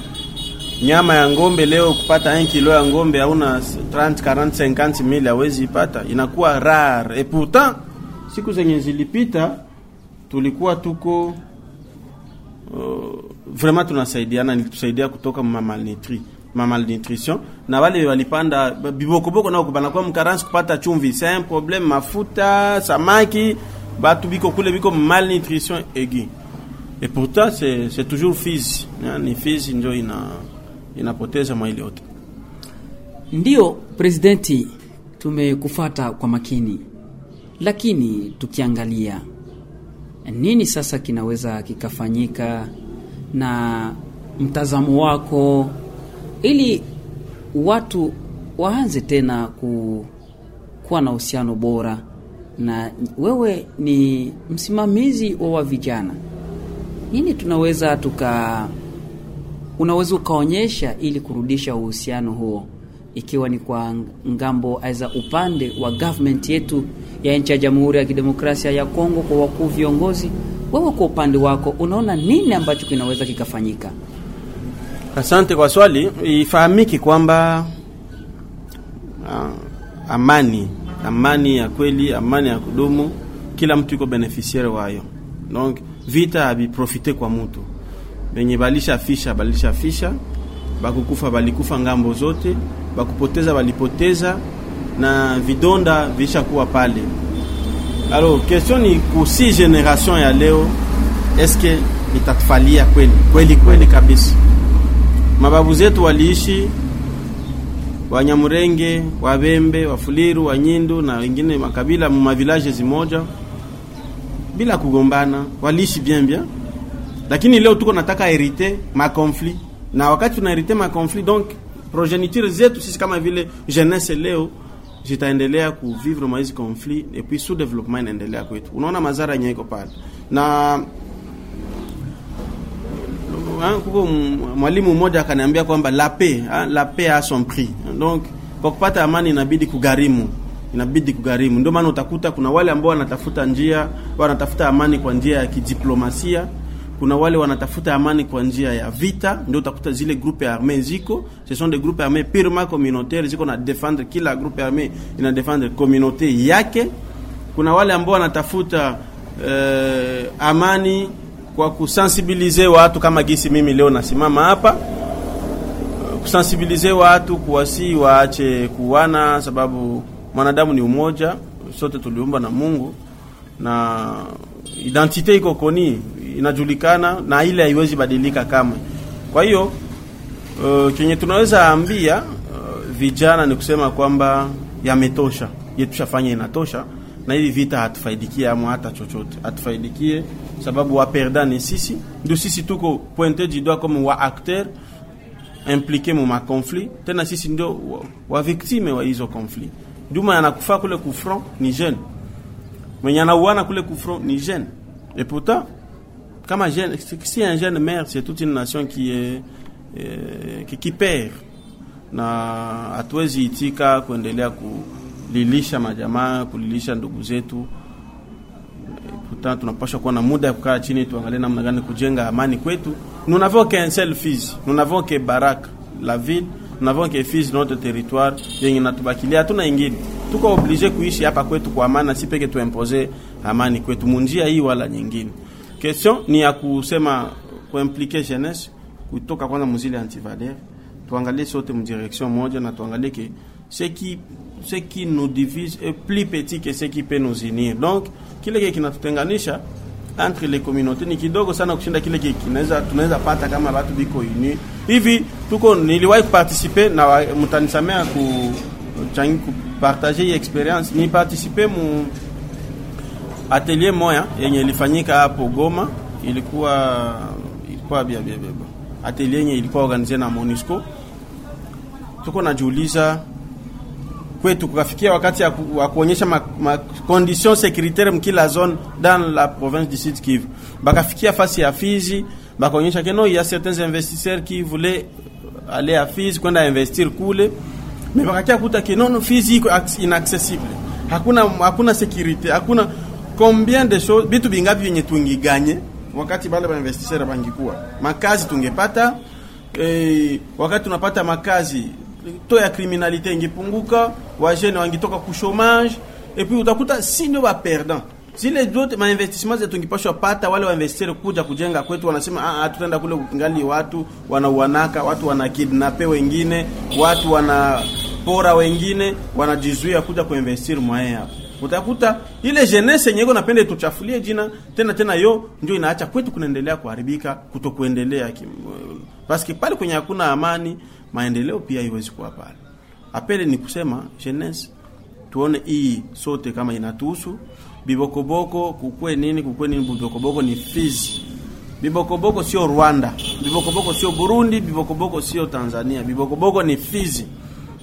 Nyama 0.83 1.15
ya 1.15 1.29
ng'ombe 1.29 1.65
leo 1.65 1.93
kupata 1.93 2.41
1 2.41 2.47
kilo 2.47 2.71
ya 2.71 2.85
ng'ombe 2.85 3.19
hauna 3.19 3.59
30 3.59 4.13
40 4.13 4.73
50 4.73 5.03
mili 5.03 5.27
hawezi 5.27 5.63
ipata, 5.63 6.03
inakuwa 6.11 6.59
rare. 6.59 7.19
Et 7.19 7.27
pourtant 7.29 7.75
siku 8.35 8.51
zenye 8.51 8.79
zilipita 8.79 9.51
tulikuwa 10.29 10.75
tuko 10.75 11.25
uh, 11.27 13.19
vraiment 13.47 13.87
tunasaidiana, 13.87 14.55
nilitusaidia 14.55 15.09
kutoka 15.09 15.43
mama 15.43 15.61
malnutri 15.61 16.21
ma 16.55 16.67
malnutrition 16.67 17.39
na 17.67 17.81
wale 17.81 18.05
walipanda 18.05 18.71
bibokoboko 18.71 19.51
nao 19.51 19.63
banakuwa 19.63 20.03
mkaransi 20.03 20.45
kupata 20.45 20.77
chumvi, 20.77 21.13
c'est 21.13 21.35
un 21.37 21.41
problème. 21.43 21.83
Mafuta 21.87 22.81
samaki 22.81 23.55
batu 24.01 24.27
biko 24.27 24.51
kule 24.51 24.71
biko 24.71 24.91
malnutrition 24.91 25.77
aiguë 25.95 26.27
et 27.01 27.07
pourtant 27.07 27.49
c'est 27.51 27.89
c'est 27.89 28.07
toujours 28.07 28.35
Fizi, 28.35 28.87
ni 29.23 29.35
Fizi 29.35 29.73
ndio 29.73 29.93
ina 29.93 30.27
inapoteza 30.97 31.55
mwaili 31.55 31.79
yote. 31.81 32.03
ndio 33.31 33.71
presidenti, 33.97 34.67
tumekufata 35.19 36.11
kwa 36.11 36.29
makini, 36.29 36.79
lakini 37.59 38.33
tukiangalia 38.39 39.21
nini 40.31 40.65
sasa 40.65 40.99
kinaweza 40.99 41.63
kikafanyika 41.63 42.67
na 43.33 43.91
mtazamo 44.39 45.03
wako, 45.03 45.69
ili 46.43 46.81
watu 47.55 48.13
waanze 48.57 49.01
tena 49.01 49.47
ku, 49.47 50.05
kuwa 50.87 51.01
na 51.01 51.11
uhusiano 51.11 51.55
bora, 51.55 51.97
na 52.59 52.91
wewe 53.17 53.65
ni 53.79 54.31
msimamizi 54.49 55.35
wa 55.39 55.63
vijana, 55.63 56.13
nini 57.11 57.33
tunaweza 57.33 57.97
tuka 57.97 58.67
unaweza 59.79 60.15
ukaonyesha 60.15 60.95
ili 60.99 61.19
kurudisha 61.19 61.75
uhusiano 61.75 62.31
huo, 62.31 62.65
ikiwa 63.15 63.49
ni 63.49 63.59
kwa 63.59 63.95
ng'ambo 64.29 64.79
aidha 64.83 65.09
upande 65.13 65.73
wa 65.81 65.91
government 65.91 66.49
yetu 66.49 66.83
ya 67.23 67.37
nchi 67.37 67.51
ya 67.51 67.57
Jamhuri 67.57 67.97
ya 67.99 68.05
Kidemokrasia 68.05 68.71
ya 68.71 68.85
Kongo, 68.85 69.21
kwa 69.21 69.37
wakuu 69.37 69.65
viongozi. 69.67 70.29
Wewe 70.71 70.91
kwa 70.91 71.05
upande 71.05 71.37
wako 71.37 71.75
unaona 71.79 72.15
nini 72.15 72.53
ambacho 72.53 72.85
kinaweza 72.85 73.25
kikafanyika? 73.25 73.91
Asante 75.15 75.55
kwa 75.55 75.69
swali. 75.69 76.11
Ifahamiki 76.23 76.99
kwamba 76.99 77.65
uh, 79.23 80.11
amani 80.13 80.67
amani 81.05 81.57
ya 81.57 81.69
kweli, 81.69 82.13
amani 82.13 82.47
ya 82.49 82.59
kudumu, 82.59 83.11
kila 83.55 83.75
mtu 83.75 83.95
iko 83.95 84.05
beneficiary 84.05 84.67
wayo. 84.67 85.01
Donc 85.51 85.77
vita 86.07 86.45
habiprofite 86.45 87.13
kwa 87.13 87.29
mtu 87.29 87.59
benye 88.33 88.57
balisha 88.57 88.97
fisha 88.97 89.33
balisha 89.33 89.73
fisha, 89.73 90.13
bakukufa 90.81 91.31
balikufa 91.31 91.79
ng'ambo 91.79 92.13
zote, 92.13 92.55
bakupoteza 92.97 93.53
balipoteza, 93.53 94.37
na 94.99 95.39
vidonda 95.39 96.07
vishakuwa 96.09 96.65
pale. 96.65 97.03
Alors 98.11 98.41
question 98.47 98.81
ni 98.81 98.95
kusi 98.95 99.53
generation 99.53 100.19
ya 100.19 100.33
leo, 100.33 100.69
eske 101.39 101.77
itatufalia 102.17 102.85
kweli 102.85 103.11
kweli 103.31 103.55
kweli 103.55 103.87
kabisa? 103.87 104.35
Mababu 105.43 105.73
zetu 105.73 106.03
waliishi 106.03 106.69
Wanyamurenge, 108.09 109.03
Wabembe, 109.21 109.85
Wafuliru, 109.85 110.45
Wanyindu 110.45 111.01
na 111.01 111.17
wengine 111.17 111.57
makabila 111.57 112.09
mu 112.09 112.21
mavilaje 112.21 112.71
zimoja 112.71 113.21
bila 114.57 114.77
kugombana, 114.77 115.45
waliishi 115.61 115.99
bien 115.99 116.39
lakini 117.29 117.59
leo 117.59 117.75
tuko 117.75 117.93
nataka 117.93 118.25
herite 118.25 118.79
ma 118.95 119.09
conflit, 119.09 119.55
na 119.93 120.09
wakati 120.09 120.35
tuna 120.35 120.49
herite 120.49 120.73
ma 120.73 120.89
conflit, 120.89 121.25
donc 121.25 121.45
progeniture 121.91 122.49
zetu 122.49 122.81
sisi 122.81 122.99
kama 122.99 123.19
vile 123.19 123.47
jeunesse 123.67 124.15
leo 124.15 124.49
zitaendelea 125.03 125.71
kuvivre 125.71 126.27
ma 126.27 126.37
hizi 126.37 126.53
conflit 126.53 127.05
et 127.13 127.23
puis 127.23 127.39
sous 127.39 127.57
développement 127.57 128.01
inaendelea 128.01 128.43
kwetu. 128.43 128.71
Unaona 128.73 129.01
madhara 129.01 129.33
yenyewe 129.33 129.51
iko 129.51 129.63
pale. 129.63 129.91
Na 130.31 130.79
kuko 133.83 134.05
mwalimu 134.55 134.93
mmoja 134.93 135.19
akaniambia 135.21 135.63
kwamba 135.63 135.91
la 135.91 136.09
paix 136.09 136.43
la 136.69 136.85
paix 136.85 137.09
a 137.09 137.21
son 137.21 137.43
prix. 137.45 137.69
Donc 137.99 138.23
kwa 138.61 138.71
kupata 138.71 139.03
amani 139.03 139.29
inabidi 139.29 139.65
kugharimu 139.65 140.29
inabidi 140.73 141.13
kugharimu 141.13 141.59
ndio 141.59 141.71
maana 141.71 141.87
utakuta 141.89 142.31
kuna 142.31 142.51
wale 142.51 142.71
ambao 142.71 142.89
wanatafuta 142.89 143.45
njia 143.45 143.87
wanatafuta 144.17 144.67
amani 144.67 144.99
kwa 144.99 145.13
njia 145.13 145.37
ya 145.39 145.47
kidiplomasia 145.47 146.47
kuna 146.99 147.15
wale 147.15 147.37
wanatafuta 147.37 147.95
amani 147.95 148.25
kwa 148.25 148.43
njia 148.43 148.73
ya 148.73 148.91
vita 148.91 149.39
ndio 149.47 149.59
utakuta 149.59 149.91
zile 149.91 150.15
groupe 150.15 150.49
armee 150.49 150.81
ziko. 150.81 151.25
Ce 151.49 151.55
sont 151.55 151.67
des 151.71 151.79
groupes 151.81 151.99
armés 152.03 152.23
purement 152.23 152.65
communautaires 152.69 153.29
ziko 153.29 153.45
na 153.45 153.57
defendre, 153.57 154.05
kila 154.05 154.35
groupe 154.35 154.63
armee 154.63 154.91
ina 155.19 155.31
defendre 155.31 155.69
communauté 155.69 156.45
yake. 156.47 156.87
Kuna 157.55 157.73
wale 157.73 157.93
ambao 157.93 158.13
wanatafuta 158.13 158.97
eh, 159.47 160.25
amani 160.39 161.09
kwa 161.55 161.71
kusensibilize 161.71 162.67
watu 162.67 162.99
kama 162.99 163.23
gisi 163.23 163.49
mimi 163.49 163.73
leo 163.73 163.89
nasimama 163.89 164.43
hapa 164.43 164.75
kusensibilize 166.21 166.91
watu 166.91 167.37
kuwasi 167.37 167.95
waache 167.95 168.67
kuwana, 168.67 169.41
sababu 169.41 170.03
mwanadamu 170.33 170.73
ni 170.73 170.81
umoja, 170.81 171.35
sote 171.79 171.99
tuliumba 171.99 172.39
na 172.39 172.49
Mungu 172.49 172.93
na 173.59 174.05
identite 174.85 175.35
iko 175.35 175.55
koni 175.55 176.01
inajulikana 176.37 177.17
na 177.27 177.43
ile 177.43 177.63
haiwezi 177.63 177.95
badilika 177.95 178.45
kamwe. 178.45 178.77
Kwa 179.33 179.43
hiyo 179.43 179.63
uh, 180.63 180.93
chenye 180.97 181.15
tunaweza 181.15 181.67
ambia 181.69 182.17
uh, 182.17 182.91
vijana 182.97 183.45
ni 183.45 183.55
kusema 183.55 183.89
kwamba 183.91 184.49
yametosha, 184.83 185.47
yetushafanya 185.77 186.29
inatosha, 186.31 186.83
na 187.27 187.33
hivi 187.33 187.51
vita 187.51 187.77
hatufaidikie 187.77 188.49
ama 188.49 188.67
hata 188.71 188.91
chochote 188.91 189.37
hatufaidikie, 189.43 190.23
sababu 190.59 190.95
waperda 190.95 191.45
ni 191.45 191.59
sisi, 191.59 191.97
ndio 192.25 192.35
sisi 192.37 192.63
tuko 192.63 192.97
pointe 192.97 193.47
du 193.47 193.61
doigt 193.61 193.79
comme 193.81 193.99
wa 194.03 194.19
acteur 194.19 194.65
impliqué 195.67 196.13
mu 196.13 196.25
makonflit, 196.25 196.89
tena 197.05 197.25
sisi 197.25 197.49
ndio 197.49 197.79
wa, 198.29 198.41
victime 198.43 198.91
wa 198.91 199.03
hizo 199.03 199.27
conflit. 199.27 199.71
Juma 200.11 200.37
anakufa 200.37 200.77
kule 200.79 200.97
kufront 200.97 201.43
ni 201.59 201.71
jeune, 201.71 201.97
mwenye 203.03 203.21
anauana 203.21 203.63
kule 203.63 203.81
kufront 203.81 204.23
ni 204.25 204.37
jeune, 204.39 204.65
et 205.17 205.23
pourtant 205.27 205.65
kama 206.47 206.69
jeune, 206.69 206.97
si 207.23 207.43
un 207.43 207.57
jeune 207.57 207.79
meurt, 207.79 208.07
c'est 208.07 208.21
toute 208.23 208.41
une 208.41 208.53
nation 208.53 208.85
qui 208.85 209.11
est 209.11 209.41
eh, 209.97 210.65
qui, 210.67 210.77
qui 210.77 210.91
perd, 210.91 211.31
na 212.11 212.23
hatuwezi 212.97 213.43
itika 213.43 214.01
kuendelea 214.01 214.49
kulilisha 214.49 215.79
majamaa, 215.79 216.45
kulilisha 216.45 216.95
ndugu 216.95 217.21
zetu. 217.23 217.67
Pourtant 219.43 219.59
tunapaswa 219.59 219.99
kuwa 219.99 220.13
na 220.13 220.21
muda 220.21 220.47
ya 220.47 220.53
kukaa 220.53 220.79
chini 220.79 221.05
tuangalie 221.05 221.39
namna 221.39 221.63
gani 221.63 221.81
kujenga 221.81 222.27
amani 222.27 222.57
kwetu. 222.57 222.93
Nous 223.27 223.37
n'avons 223.39 223.65
qu'un 223.65 223.89
seul 223.89 224.15
fils, 224.15 224.55
nous 224.67 224.73
n'avons 224.73 225.03
que 225.03 225.17
Baraka 225.19 225.69
la 226.01 226.17
ville, 226.17 226.45
nous 226.79 226.85
n'avons 226.85 227.09
que 227.09 227.21
fils 227.23 227.51
notre 227.53 227.75
territoire 227.75 228.33
yenye 228.61 228.79
natubakilia, 228.79 229.39
hatuna 229.39 229.65
ingine. 229.67 229.95
Tuko 230.31 230.53
oblige 230.53 230.89
kuishi 230.89 231.23
hapa 231.23 231.43
kwetu 231.43 231.69
kwa 231.69 231.85
amani, 231.85 232.07
na 232.07 232.15
si 232.15 232.27
peke 232.27 232.47
tuimpose 232.47 233.09
amani 233.43 233.81
kwetu 233.81 234.07
munjia 234.07 234.45
hii 234.47 234.59
wala 234.59 234.87
nyingine. 234.87 235.29
Question 235.81 236.17
ni 236.27 236.39
ya 236.41 236.53
kusema 236.53 237.29
kuimplike 237.71 238.23
jeunesse 238.23 238.69
kutoka 239.09 239.47
kwanza 239.47 239.65
muzile 239.65 239.97
antivalere, 239.99 240.55
tuangalie 241.09 241.45
sote 241.45 241.73
mdirection 241.73 242.31
moja 242.31 242.59
na 242.59 242.71
tuangalie 242.71 243.11
ke 243.11 243.31
ce 243.69 243.89
qui 243.89 244.19
ce 244.65 244.75
qui 244.81 245.05
nous 245.05 245.27
divise 245.27 245.77
est 245.83 245.93
plus 245.93 246.25
petit 246.25 246.59
que 246.59 246.73
ce 246.73 246.85
qui 246.85 247.03
peut 247.03 247.17
nous 247.19 247.35
unir. 247.43 247.75
Donc 247.75 248.05
kile 248.41 248.71
kinatutenganisha 248.71 249.59
entre 250.19 250.45
les 250.45 250.59
communautés 250.59 251.05
ni 251.05 251.17
kidogo 251.17 251.53
sana 251.53 251.75
kushinda 251.75 251.99
kile 251.99 252.19
kinaweza 252.19 252.81
tunaweza 252.81 253.19
pata 253.19 253.47
kama 253.49 253.71
watu 253.71 253.93
biko 253.93 254.19
uni 254.19 254.57
hivi. 254.87 255.25
Tuko 255.49 255.75
niliwahi 255.75 256.23
kuparticiper 256.23 256.89
na 256.91 257.21
mtanisamea 257.41 258.05
ku 258.05 258.53
changi 259.15 259.37
kupartager 259.37 260.25
hii 260.25 260.31
experience, 260.33 260.91
ni 260.95 261.07
participer 261.07 261.69
mu 261.69 262.05
atelier 263.49 263.93
moya 263.93 264.25
yenye 264.39 264.61
ilifanyika 264.61 265.15
hapo 265.17 265.47
Goma, 265.47 265.89
ilikuwa 266.27 267.21
ilikuwa 267.69 268.03
bia 268.03 268.19
bia 268.19 268.37
bia 268.37 268.49
atelier 269.03 269.39
yenye 269.39 269.53
ilikuwa 269.53 269.83
organize 269.83 270.17
na 270.17 270.29
Monisco. 270.29 270.81
Tuko 272.25 272.41
najiuliza 272.41 273.19
kwetu 274.43 274.67
kukafikia 274.67 275.13
wakati 275.13 275.43
wa 275.75 275.87
kuonyesha 275.89 276.41
conditions 277.07 277.61
sécuritaire 277.63 278.11
mkila 278.11 278.47
zone 278.47 278.75
dans 279.01 279.33
la 279.33 279.47
province 279.47 279.89
du 279.89 279.97
Sud 279.97 280.21
Kivu, 280.21 280.47
bakafikia 280.83 281.33
fasi 281.33 281.61
ya 281.61 281.71
Fizi, 281.71 282.25
bakaonyesha 282.59 283.03
keno 283.03 283.27
ya 283.27 283.43
certains 283.43 283.79
investisseurs 283.79 284.43
qui 284.43 284.61
voulaient 284.61 285.05
aller 285.71 285.95
à 285.95 286.05
Fizi 286.05 286.39
kwenda 286.39 286.67
investir 286.67 287.09
kule, 287.09 287.51
mais 288.15 288.25
bakakia 288.25 288.57
kuta 288.57 288.81
keno 288.81 289.21
Fizi 289.21 289.55
iko 289.55 289.69
ac- 289.69 290.03
inaccessible. 290.03 290.67
Hakuna 291.09 291.41
hakuna 291.59 291.93
security 291.93 292.47
hakuna 292.47 292.87
combien 293.37 293.85
de 293.89 293.99
choses 293.99 294.27
bitu 294.27 294.49
bingapi 294.49 294.81
vyenye 294.81 295.01
tungiganye 295.01 295.77
wakati 296.15 296.49
bale 296.49 296.67
ba 296.67 296.77
investisseur 296.77 297.25
bangikuwa 297.25 297.75
makazi 298.01 298.47
tungepata 298.47 299.13
eh, 299.79 300.39
wakati 300.57 300.83
tunapata 300.83 301.23
makazi 301.23 301.83
to 302.47 302.55
ya 302.57 302.69
criminalité 302.69 303.33
ingepunguka 303.33 304.11
wajene 304.39 304.77
wangitoka 304.77 305.17
ku 305.17 305.31
chômage 305.33 305.97
et 306.37 306.45
puis 306.45 306.57
utakuta 306.61 307.01
si 307.01 307.29
wa 307.37 307.53
perdant. 307.53 308.01
Zile 308.35 308.65
zote 308.73 308.95
ma 308.97 309.09
investissement 309.11 309.59
zetu 309.59 309.77
ngipashwa 309.77 310.13
pata 310.13 310.49
wale 310.49 310.65
wa 310.65 310.73
investisseur 310.73 311.15
kuja 311.15 311.43
kujenga 311.43 311.83
kwetu 311.83 312.07
wanasema 312.07 312.41
ah, 312.43 312.63
ah 312.63 312.69
tutaenda 312.69 312.99
kule 312.99 313.15
kungali 313.15 313.63
watu 313.63 314.05
wanauanaka 314.29 315.03
watu 315.03 315.27
wana 315.27 315.49
kidnape 315.49 316.05
wengine 316.05 316.65
watu 316.99 317.31
wana 317.31 317.81
pora 318.25 318.53
wengine 318.53 319.15
wanajizuia 319.35 320.01
kuja 320.01 320.23
kuinvestir 320.23 320.81
mwae 320.81 321.09
hapo 321.13 321.33
utakuta 321.61 322.19
ile 322.43 322.67
jeunesse 322.67 323.09
yenye 323.09 323.21
iko 323.21 323.33
napende 323.33 323.65
tuchafulie 323.65 324.19
jina 324.19 324.49
tena 324.75 324.93
tena, 324.93 325.13
yo 325.13 325.49
ndio 325.61 325.75
inaacha 325.75 326.05
kwetu 326.05 326.31
kunaendelea 326.31 326.77
kuharibika, 326.77 327.35
kutokuendelea 327.35 328.31
kim, 328.31 328.49
paske 329.27 329.53
pale 329.53 329.75
kwenye 329.75 329.93
hakuna 329.93 330.31
amani, 330.31 330.77
maendeleo 331.13 331.59
pia 331.59 331.81
haiwezi 331.81 332.11
kuwa 332.11 332.31
pale. 332.31 332.55
Apele 333.13 333.45
ni 333.45 333.57
kusema 333.57 334.05
jeunesse, 334.23 334.69
tuone 335.31 335.61
hii 335.65 336.03
sote 336.13 336.51
kama 336.51 336.73
inatuhusu. 336.73 337.39
Bibokoboko 337.85 338.73
kukue 338.73 339.15
nini, 339.15 339.43
kukue 339.43 339.67
nini, 339.67 339.83
bibokoboko 339.85 340.41
ni 340.41 340.55
Fizi. 340.55 341.21
Bibokoboko 341.81 342.43
sio 342.43 342.67
Rwanda, 342.67 343.13
bibokoboko 343.43 343.93
sio 343.93 344.11
Burundi, 344.11 344.61
bibokoboko 344.61 345.21
sio 345.21 345.45
Tanzania, 345.45 346.03
bibokoboko 346.03 346.63
ni 346.63 346.77
Fizi 346.77 347.25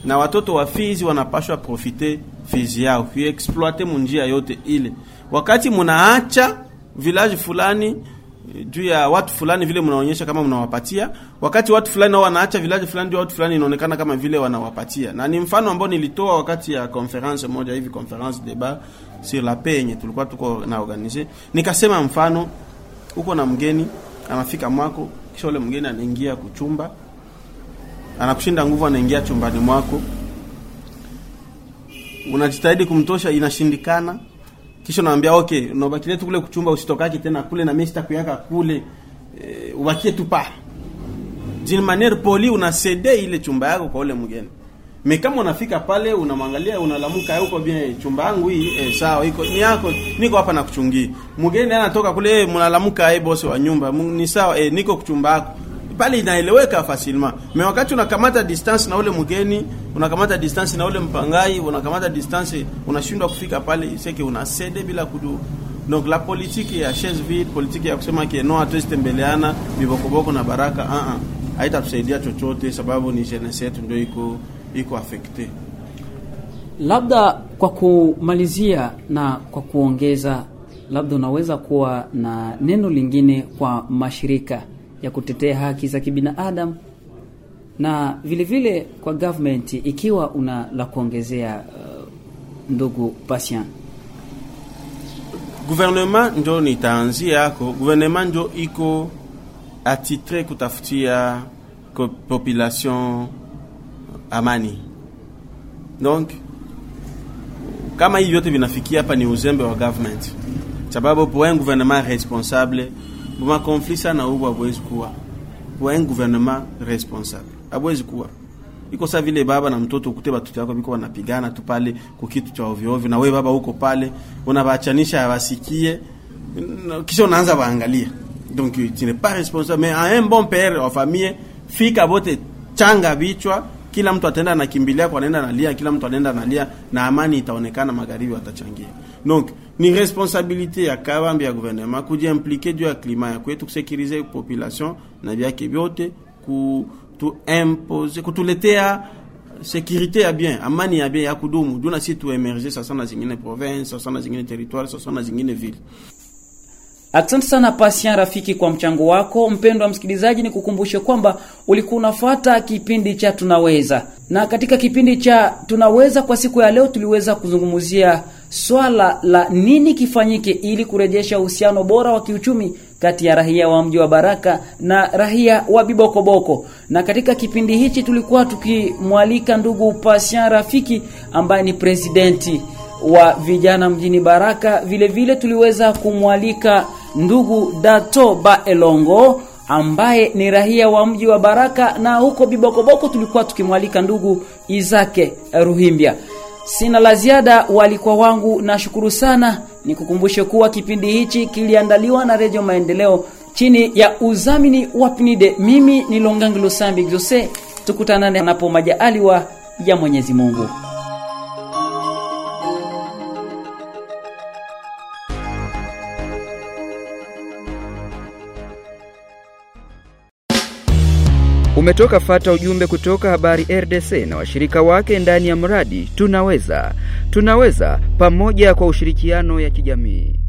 na 0.04 0.18
watoto 0.18 0.54
wa 0.54 0.66
Fizi 0.66 1.04
wanapashwa 1.04 1.56
profite 1.56 2.20
Fizi 2.46 2.82
yao 2.82 3.02
kuexploite 3.04 3.84
munjia 3.84 4.24
yote 4.24 4.58
ile. 4.64 4.92
Wakati 5.30 5.70
munaacha 5.70 6.64
village 6.96 7.36
fulani 7.36 7.96
juu 8.70 8.84
ya 8.84 9.08
watu 9.08 9.34
fulani 9.34 9.66
vile 9.66 9.80
mnaonyesha 9.80 10.26
kama 10.26 10.44
mnawapatia, 10.44 11.10
wakati 11.40 11.72
watu 11.72 11.90
fulani 11.92 12.12
nao 12.12 12.22
wanaacha 12.22 12.58
vilaji 12.58 12.86
fulani 12.86 13.06
ndio 13.06 13.18
watu 13.18 13.34
fulani 13.34 13.56
inaonekana 13.56 13.96
kama 13.96 14.16
vile 14.16 14.38
wanawapatia, 14.38 15.12
na 15.12 15.28
ni 15.28 15.40
mfano 15.40 15.70
ambao 15.70 15.88
nilitoa 15.88 16.36
wakati 16.36 16.72
ya 16.72 16.88
conference 16.88 17.46
moja 17.46 17.72
hivi, 17.72 17.90
conference 17.90 18.40
debat 18.44 18.78
sur 19.22 19.42
la 19.42 19.56
paix 19.56 19.76
yenye 19.76 19.96
tulikuwa 19.96 20.26
tuko 20.26 20.62
na 20.66 20.80
organiser. 20.80 21.26
Nikasema 21.54 22.02
mfano, 22.02 22.48
uko 23.16 23.34
na 23.34 23.46
mgeni 23.46 23.86
anafika 24.30 24.70
mwako, 24.70 25.08
kisha 25.34 25.48
ule 25.48 25.58
mgeni 25.58 25.86
anaingia 25.86 26.36
kuchumba 26.36 26.90
anakushinda 28.20 28.66
nguvu, 28.66 28.86
anaingia 28.86 29.20
chumbani 29.20 29.58
mwako, 29.58 30.00
unajitahidi 32.32 32.86
kumtosha, 32.86 33.30
inashindikana. 33.30 34.18
Kisha 34.86 35.02
naambia 35.02 35.34
okay, 35.34 35.70
unabakilia 35.72 36.16
tu 36.16 36.24
kule 36.26 36.40
kuchumba, 36.40 36.70
usitokaki 36.70 37.18
tena 37.18 37.42
kule, 37.42 37.64
na 37.64 37.72
mimi 37.72 37.86
sitakuyaka 37.86 38.36
kule. 38.36 38.82
E, 39.44 39.72
ubakie 39.72 40.12
tu 40.12 40.24
pa 40.24 40.46
d'une 41.66 41.82
manière 41.82 42.16
poli, 42.22 42.50
unasede 42.50 43.14
ile 43.14 43.38
chumba 43.38 43.68
yako 43.68 43.88
kwa 43.88 44.00
ule 44.00 44.14
mgeni. 44.14 44.48
Me 45.04 45.18
kama 45.18 45.40
unafika 45.40 45.80
pale 45.80 46.12
unamwangalia, 46.12 46.80
unalamuka 46.80 47.38
huko 47.38 47.58
bien, 47.58 47.98
chumba 48.02 48.24
yangu 48.24 48.48
hii? 48.48 48.68
Eh, 48.78 48.94
sawa, 48.98 49.26
iko 49.26 49.44
ni 49.44 49.58
yako, 49.58 49.92
niko 50.18 50.36
hapa 50.36 50.52
na 50.52 50.62
kuchungia. 50.62 51.08
Mgeni 51.38 51.72
anatoka 51.72 52.12
kule, 52.12 52.46
mnalamuka, 52.46 53.14
eh, 53.14 53.22
bosi 53.22 53.46
wa 53.46 53.58
nyumba, 53.58 53.92
ni 53.92 54.28
sawa, 54.28 54.58
eh, 54.58 54.72
niko 54.72 54.96
kuchumba 54.96 55.30
yako 55.32 55.58
pale 56.00 56.18
inaeleweka 56.18 56.82
fasilma. 56.84 57.32
Me 57.54 57.64
wakati 57.64 57.94
unakamata 57.94 58.42
distance 58.42 58.90
na 58.90 58.96
ule 58.96 59.10
mgeni, 59.10 59.64
unakamata 59.96 60.38
distance 60.38 60.76
na 60.76 60.86
ule 60.86 60.98
mpangai, 60.98 61.60
unakamata 61.60 62.08
distance, 62.08 62.66
unashindwa 62.86 63.28
kufika 63.28 63.60
pale, 63.60 63.98
seke 63.98 64.22
unasede 64.22 64.82
bila 64.82 65.06
kudu. 65.06 65.38
Donc 65.88 66.06
la 66.06 66.18
politique 66.18 66.78
ya 66.78 66.92
chaise 66.92 67.22
vide, 67.22 67.44
politique 67.50 67.88
ya 67.88 67.96
kusema 67.96 68.26
ke 68.26 68.42
no 68.42 68.56
hatuwezi 68.56 68.86
tembeleana 68.86 69.54
bibokoboko 69.78 70.32
na 70.32 70.44
baraka, 70.44 70.82
uh 70.84 70.90
-uh. 70.90 71.18
haitatusaidia 71.58 72.18
chochote, 72.18 72.72
sababu 72.72 73.12
ni 73.12 73.22
jeunesse 73.24 73.64
yetu 73.64 73.82
ndio 73.82 73.98
iko 73.98 74.36
iko 74.74 74.96
affecte. 74.96 75.48
Labda 76.78 77.32
kwa 77.58 77.68
kumalizia 77.68 78.90
na 79.08 79.32
kwa 79.50 79.62
kuongeza, 79.62 80.44
labda 80.90 81.16
unaweza 81.16 81.56
kuwa 81.56 82.06
na 82.14 82.56
neno 82.60 82.90
lingine 82.90 83.42
kwa 83.58 83.86
mashirika 83.88 84.62
ya 85.02 85.10
kutetea 85.10 85.58
haki 85.58 85.88
za 85.88 86.00
kibinadamu 86.00 86.76
na 87.78 88.18
vile 88.24 88.44
vile 88.44 88.80
kwa 89.00 89.14
government, 89.14 89.72
ikiwa 89.72 90.30
una 90.30 90.68
la 90.74 90.84
kuongezea 90.86 91.64
uh, 91.68 92.08
ndugu 92.70 93.08
Patient. 93.26 93.66
Gouvernement 95.68 96.36
njo 96.38 96.60
nitaanzia 96.60 97.38
yako, 97.38 97.72
gouvernement 97.72 98.28
njo 98.30 98.50
iko 98.56 99.10
atitre 99.84 100.44
kutafutia 100.44 101.42
population 102.28 103.26
amani. 104.30 104.78
Donc 106.00 106.30
kama 107.96 108.18
hivi 108.18 108.30
vyote 108.30 108.50
vinafikia 108.50 109.02
hapa 109.02 109.16
ni 109.16 109.26
uzembe 109.26 109.64
wa 109.64 109.74
government, 109.74 110.34
sababu 110.88 111.26
pour 111.26 111.44
un 111.46 111.56
gouvernement 111.56 112.06
responsable 112.06 112.92
buma 113.40 113.58
conflit 113.58 113.96
sana 113.98 114.22
huko 114.22 114.46
abwezi 114.46 114.80
kuwa 114.80 115.10
kwa 115.78 115.92
un 115.92 116.04
gouvernement 116.04 116.62
responsable, 116.86 117.52
abwezi 117.70 118.02
kuwa 118.04 118.26
iko 118.92 119.06
saa 119.06 119.20
vile 119.20 119.44
baba 119.44 119.70
na 119.70 119.78
mtoto 119.78 120.10
ukute 120.10 120.30
batoto 120.30 120.60
yako 120.60 120.74
biko 120.74 120.90
wanapigana 120.90 121.50
tu 121.50 121.62
pale 121.62 121.94
kukitu 122.18 122.52
cha 122.52 122.64
ovyo 122.64 122.92
ovyo, 122.92 123.08
na 123.08 123.18
wewe 123.18 123.32
baba 123.32 123.50
huko 123.50 123.72
pale 123.72 124.12
unabaachanisha 124.46 125.28
wasikie, 125.28 126.00
kisha 127.06 127.24
unaanza 127.24 127.54
waangalia. 127.54 128.08
Donc 128.54 128.72
tu 128.72 129.06
n'es 129.06 129.14
pas 129.14 129.32
responsable, 129.34 129.80
mais 129.82 129.92
un 129.92 130.22
bon 130.22 130.44
père 130.44 130.76
wa 130.82 130.90
famille 130.90 131.34
fika 131.68 132.06
bote 132.06 132.38
changa 132.74 133.14
vichwa, 133.14 133.64
kila 133.92 134.12
mtu 134.12 134.26
ataenda 134.26 134.52
anakimbilia 134.52 135.08
kwa 135.08 135.18
anaenda 135.18 135.38
analia, 135.38 135.74
kila 135.74 135.92
mtu 135.92 136.06
anaenda 136.06 136.30
analia, 136.30 136.66
na 136.92 137.06
amani 137.06 137.38
itaonekana, 137.38 137.92
magharibi 137.92 138.32
watachangia. 138.32 138.86
Donc 139.24 139.48
ni 139.80 139.90
responsabilité 139.90 140.84
ya 140.84 140.96
kabambi 140.96 141.44
ya 141.44 141.52
gouvernement 141.52 142.04
kujiimplike 142.04 142.72
juu 142.72 142.84
ya 142.84 142.94
klima 142.94 143.30
ya 143.30 143.38
kwetu, 143.38 143.64
kusekirize 143.64 144.22
population 144.22 144.94
na 145.22 145.34
vyake 145.36 145.68
vyote, 145.68 146.12
kutu 146.44 147.36
impose 147.60 148.22
kutuletea 148.22 149.02
sekurite 149.60 150.20
ya 150.20 150.32
bien, 150.32 150.58
amani 150.62 150.98
ya 150.98 151.08
bien 151.08 151.24
ya 151.24 151.34
kudumu, 151.34 151.78
juu 151.78 151.90
na 151.90 152.00
si 152.00 152.14
tuemerge 152.14 152.70
sasa 152.70 152.94
na 152.94 153.04
zingine 153.04 153.36
province, 153.36 153.84
sasa 153.84 154.10
na 154.10 154.20
zingine 154.20 154.44
territoire, 154.44 154.88
sasa 154.88 155.10
na 155.10 155.22
zingine 155.22 155.54
ville. 155.54 155.76
Asante 157.12 157.46
sana 157.46 157.72
Patient 157.72 158.16
Rafiki 158.16 158.54
kwa 158.54 158.70
mchango 158.70 159.06
wako. 159.06 159.50
mpendo 159.50 159.84
wa 159.84 159.90
msikilizaji, 159.90 160.42
ni 160.42 160.50
kukumbushe 160.50 160.98
kwamba 160.98 161.40
ulikuwa 161.66 161.98
unafuata 161.98 162.60
kipindi 162.60 163.14
cha 163.14 163.32
Tunaweza, 163.32 164.06
na 164.30 164.46
katika 164.46 164.76
kipindi 164.76 165.16
cha 165.16 165.54
Tunaweza 165.66 166.22
kwa 166.22 166.36
siku 166.36 166.60
ya 166.60 166.70
leo 166.70 166.86
tuliweza 166.86 167.34
kuzungumzia 167.34 168.22
swala 168.50 169.18
la 169.22 169.48
nini 169.48 169.94
kifanyike 169.94 170.50
ili 170.50 170.84
kurejesha 170.84 171.38
uhusiano 171.38 171.84
bora 171.84 172.12
wa 172.12 172.20
kiuchumi 172.22 172.74
kati 172.98 173.26
ya 173.26 173.34
rahia 173.34 173.68
wa 173.68 173.82
mji 173.82 173.98
wa 173.98 174.08
Baraka 174.08 174.60
na 174.80 175.06
rahia 175.06 175.64
wa 175.68 175.84
Bibokoboko. 175.84 176.66
Na 176.88 177.02
katika 177.02 177.34
kipindi 177.34 177.76
hichi 177.78 178.02
tulikuwa 178.02 178.44
tukimwalika 178.44 179.56
ndugu 179.56 179.92
Pasha 179.92 180.48
Rafiki 180.48 181.02
ambaye 181.32 181.62
ni 181.62 181.72
presidenti 181.72 182.62
wa 183.08 183.32
vijana 183.34 183.90
mjini 183.90 184.20
Baraka. 184.20 184.80
Vile 184.84 185.06
vile 185.06 185.36
tuliweza 185.36 185.92
kumwalika 185.92 186.86
ndugu 187.16 187.72
Dato 187.82 188.34
Ba 188.34 188.60
Elongo 188.64 189.42
ambaye 189.68 190.30
ni 190.34 190.50
rahia 190.50 190.88
wa 190.88 191.06
mji 191.06 191.26
wa 191.26 191.38
Baraka, 191.38 191.98
na 191.98 192.16
huko 192.16 192.46
Bibokoboko 192.46 193.08
tulikuwa 193.08 193.44
tukimwalika 193.44 194.02
ndugu 194.02 194.42
Izake 194.68 195.32
Ruhimbia. 195.52 196.14
Sina 196.78 197.00
la 197.00 197.14
ziada, 197.14 197.66
walikuwa 197.68 198.14
wangu, 198.14 198.62
na 198.62 198.78
shukuru 198.78 199.10
sana. 199.10 199.60
Nikukumbushe 199.84 200.44
kuwa 200.44 200.68
kipindi 200.70 201.12
hichi 201.12 201.46
kiliandaliwa 201.46 202.24
na 202.24 202.36
rejo 202.36 202.62
Maendeleo 202.62 203.24
chini 203.54 203.90
ya 203.94 204.20
uzamini 204.20 204.88
wa 204.94 205.10
PNIDE. 205.10 205.54
Mimi 205.58 206.02
ni 206.08 206.18
Longangi 206.18 206.58
Lusambi 206.58 207.04
Jose, 207.04 207.50
tukutanane 207.84 208.40
napo 208.40 208.68
majaaliwa 208.68 209.44
ya 209.86 209.96
Mwenyezi 209.96 210.34
Mungu. 210.34 210.68
Umetoka 221.80 222.20
fata 222.20 222.52
ujumbe 222.52 222.86
kutoka 222.86 223.30
Habari 223.30 223.66
RDC 223.80 224.12
na 224.12 224.36
washirika 224.36 224.82
wake 224.82 225.18
ndani 225.18 225.48
ya 225.48 225.56
mradi 225.56 226.10
Tunaweza. 226.14 226.94
Tunaweza 227.30 228.00
pamoja 228.18 228.74
kwa 228.74 228.86
ushirikiano 228.86 229.60
ya 229.60 229.70
kijamii. 229.70 230.39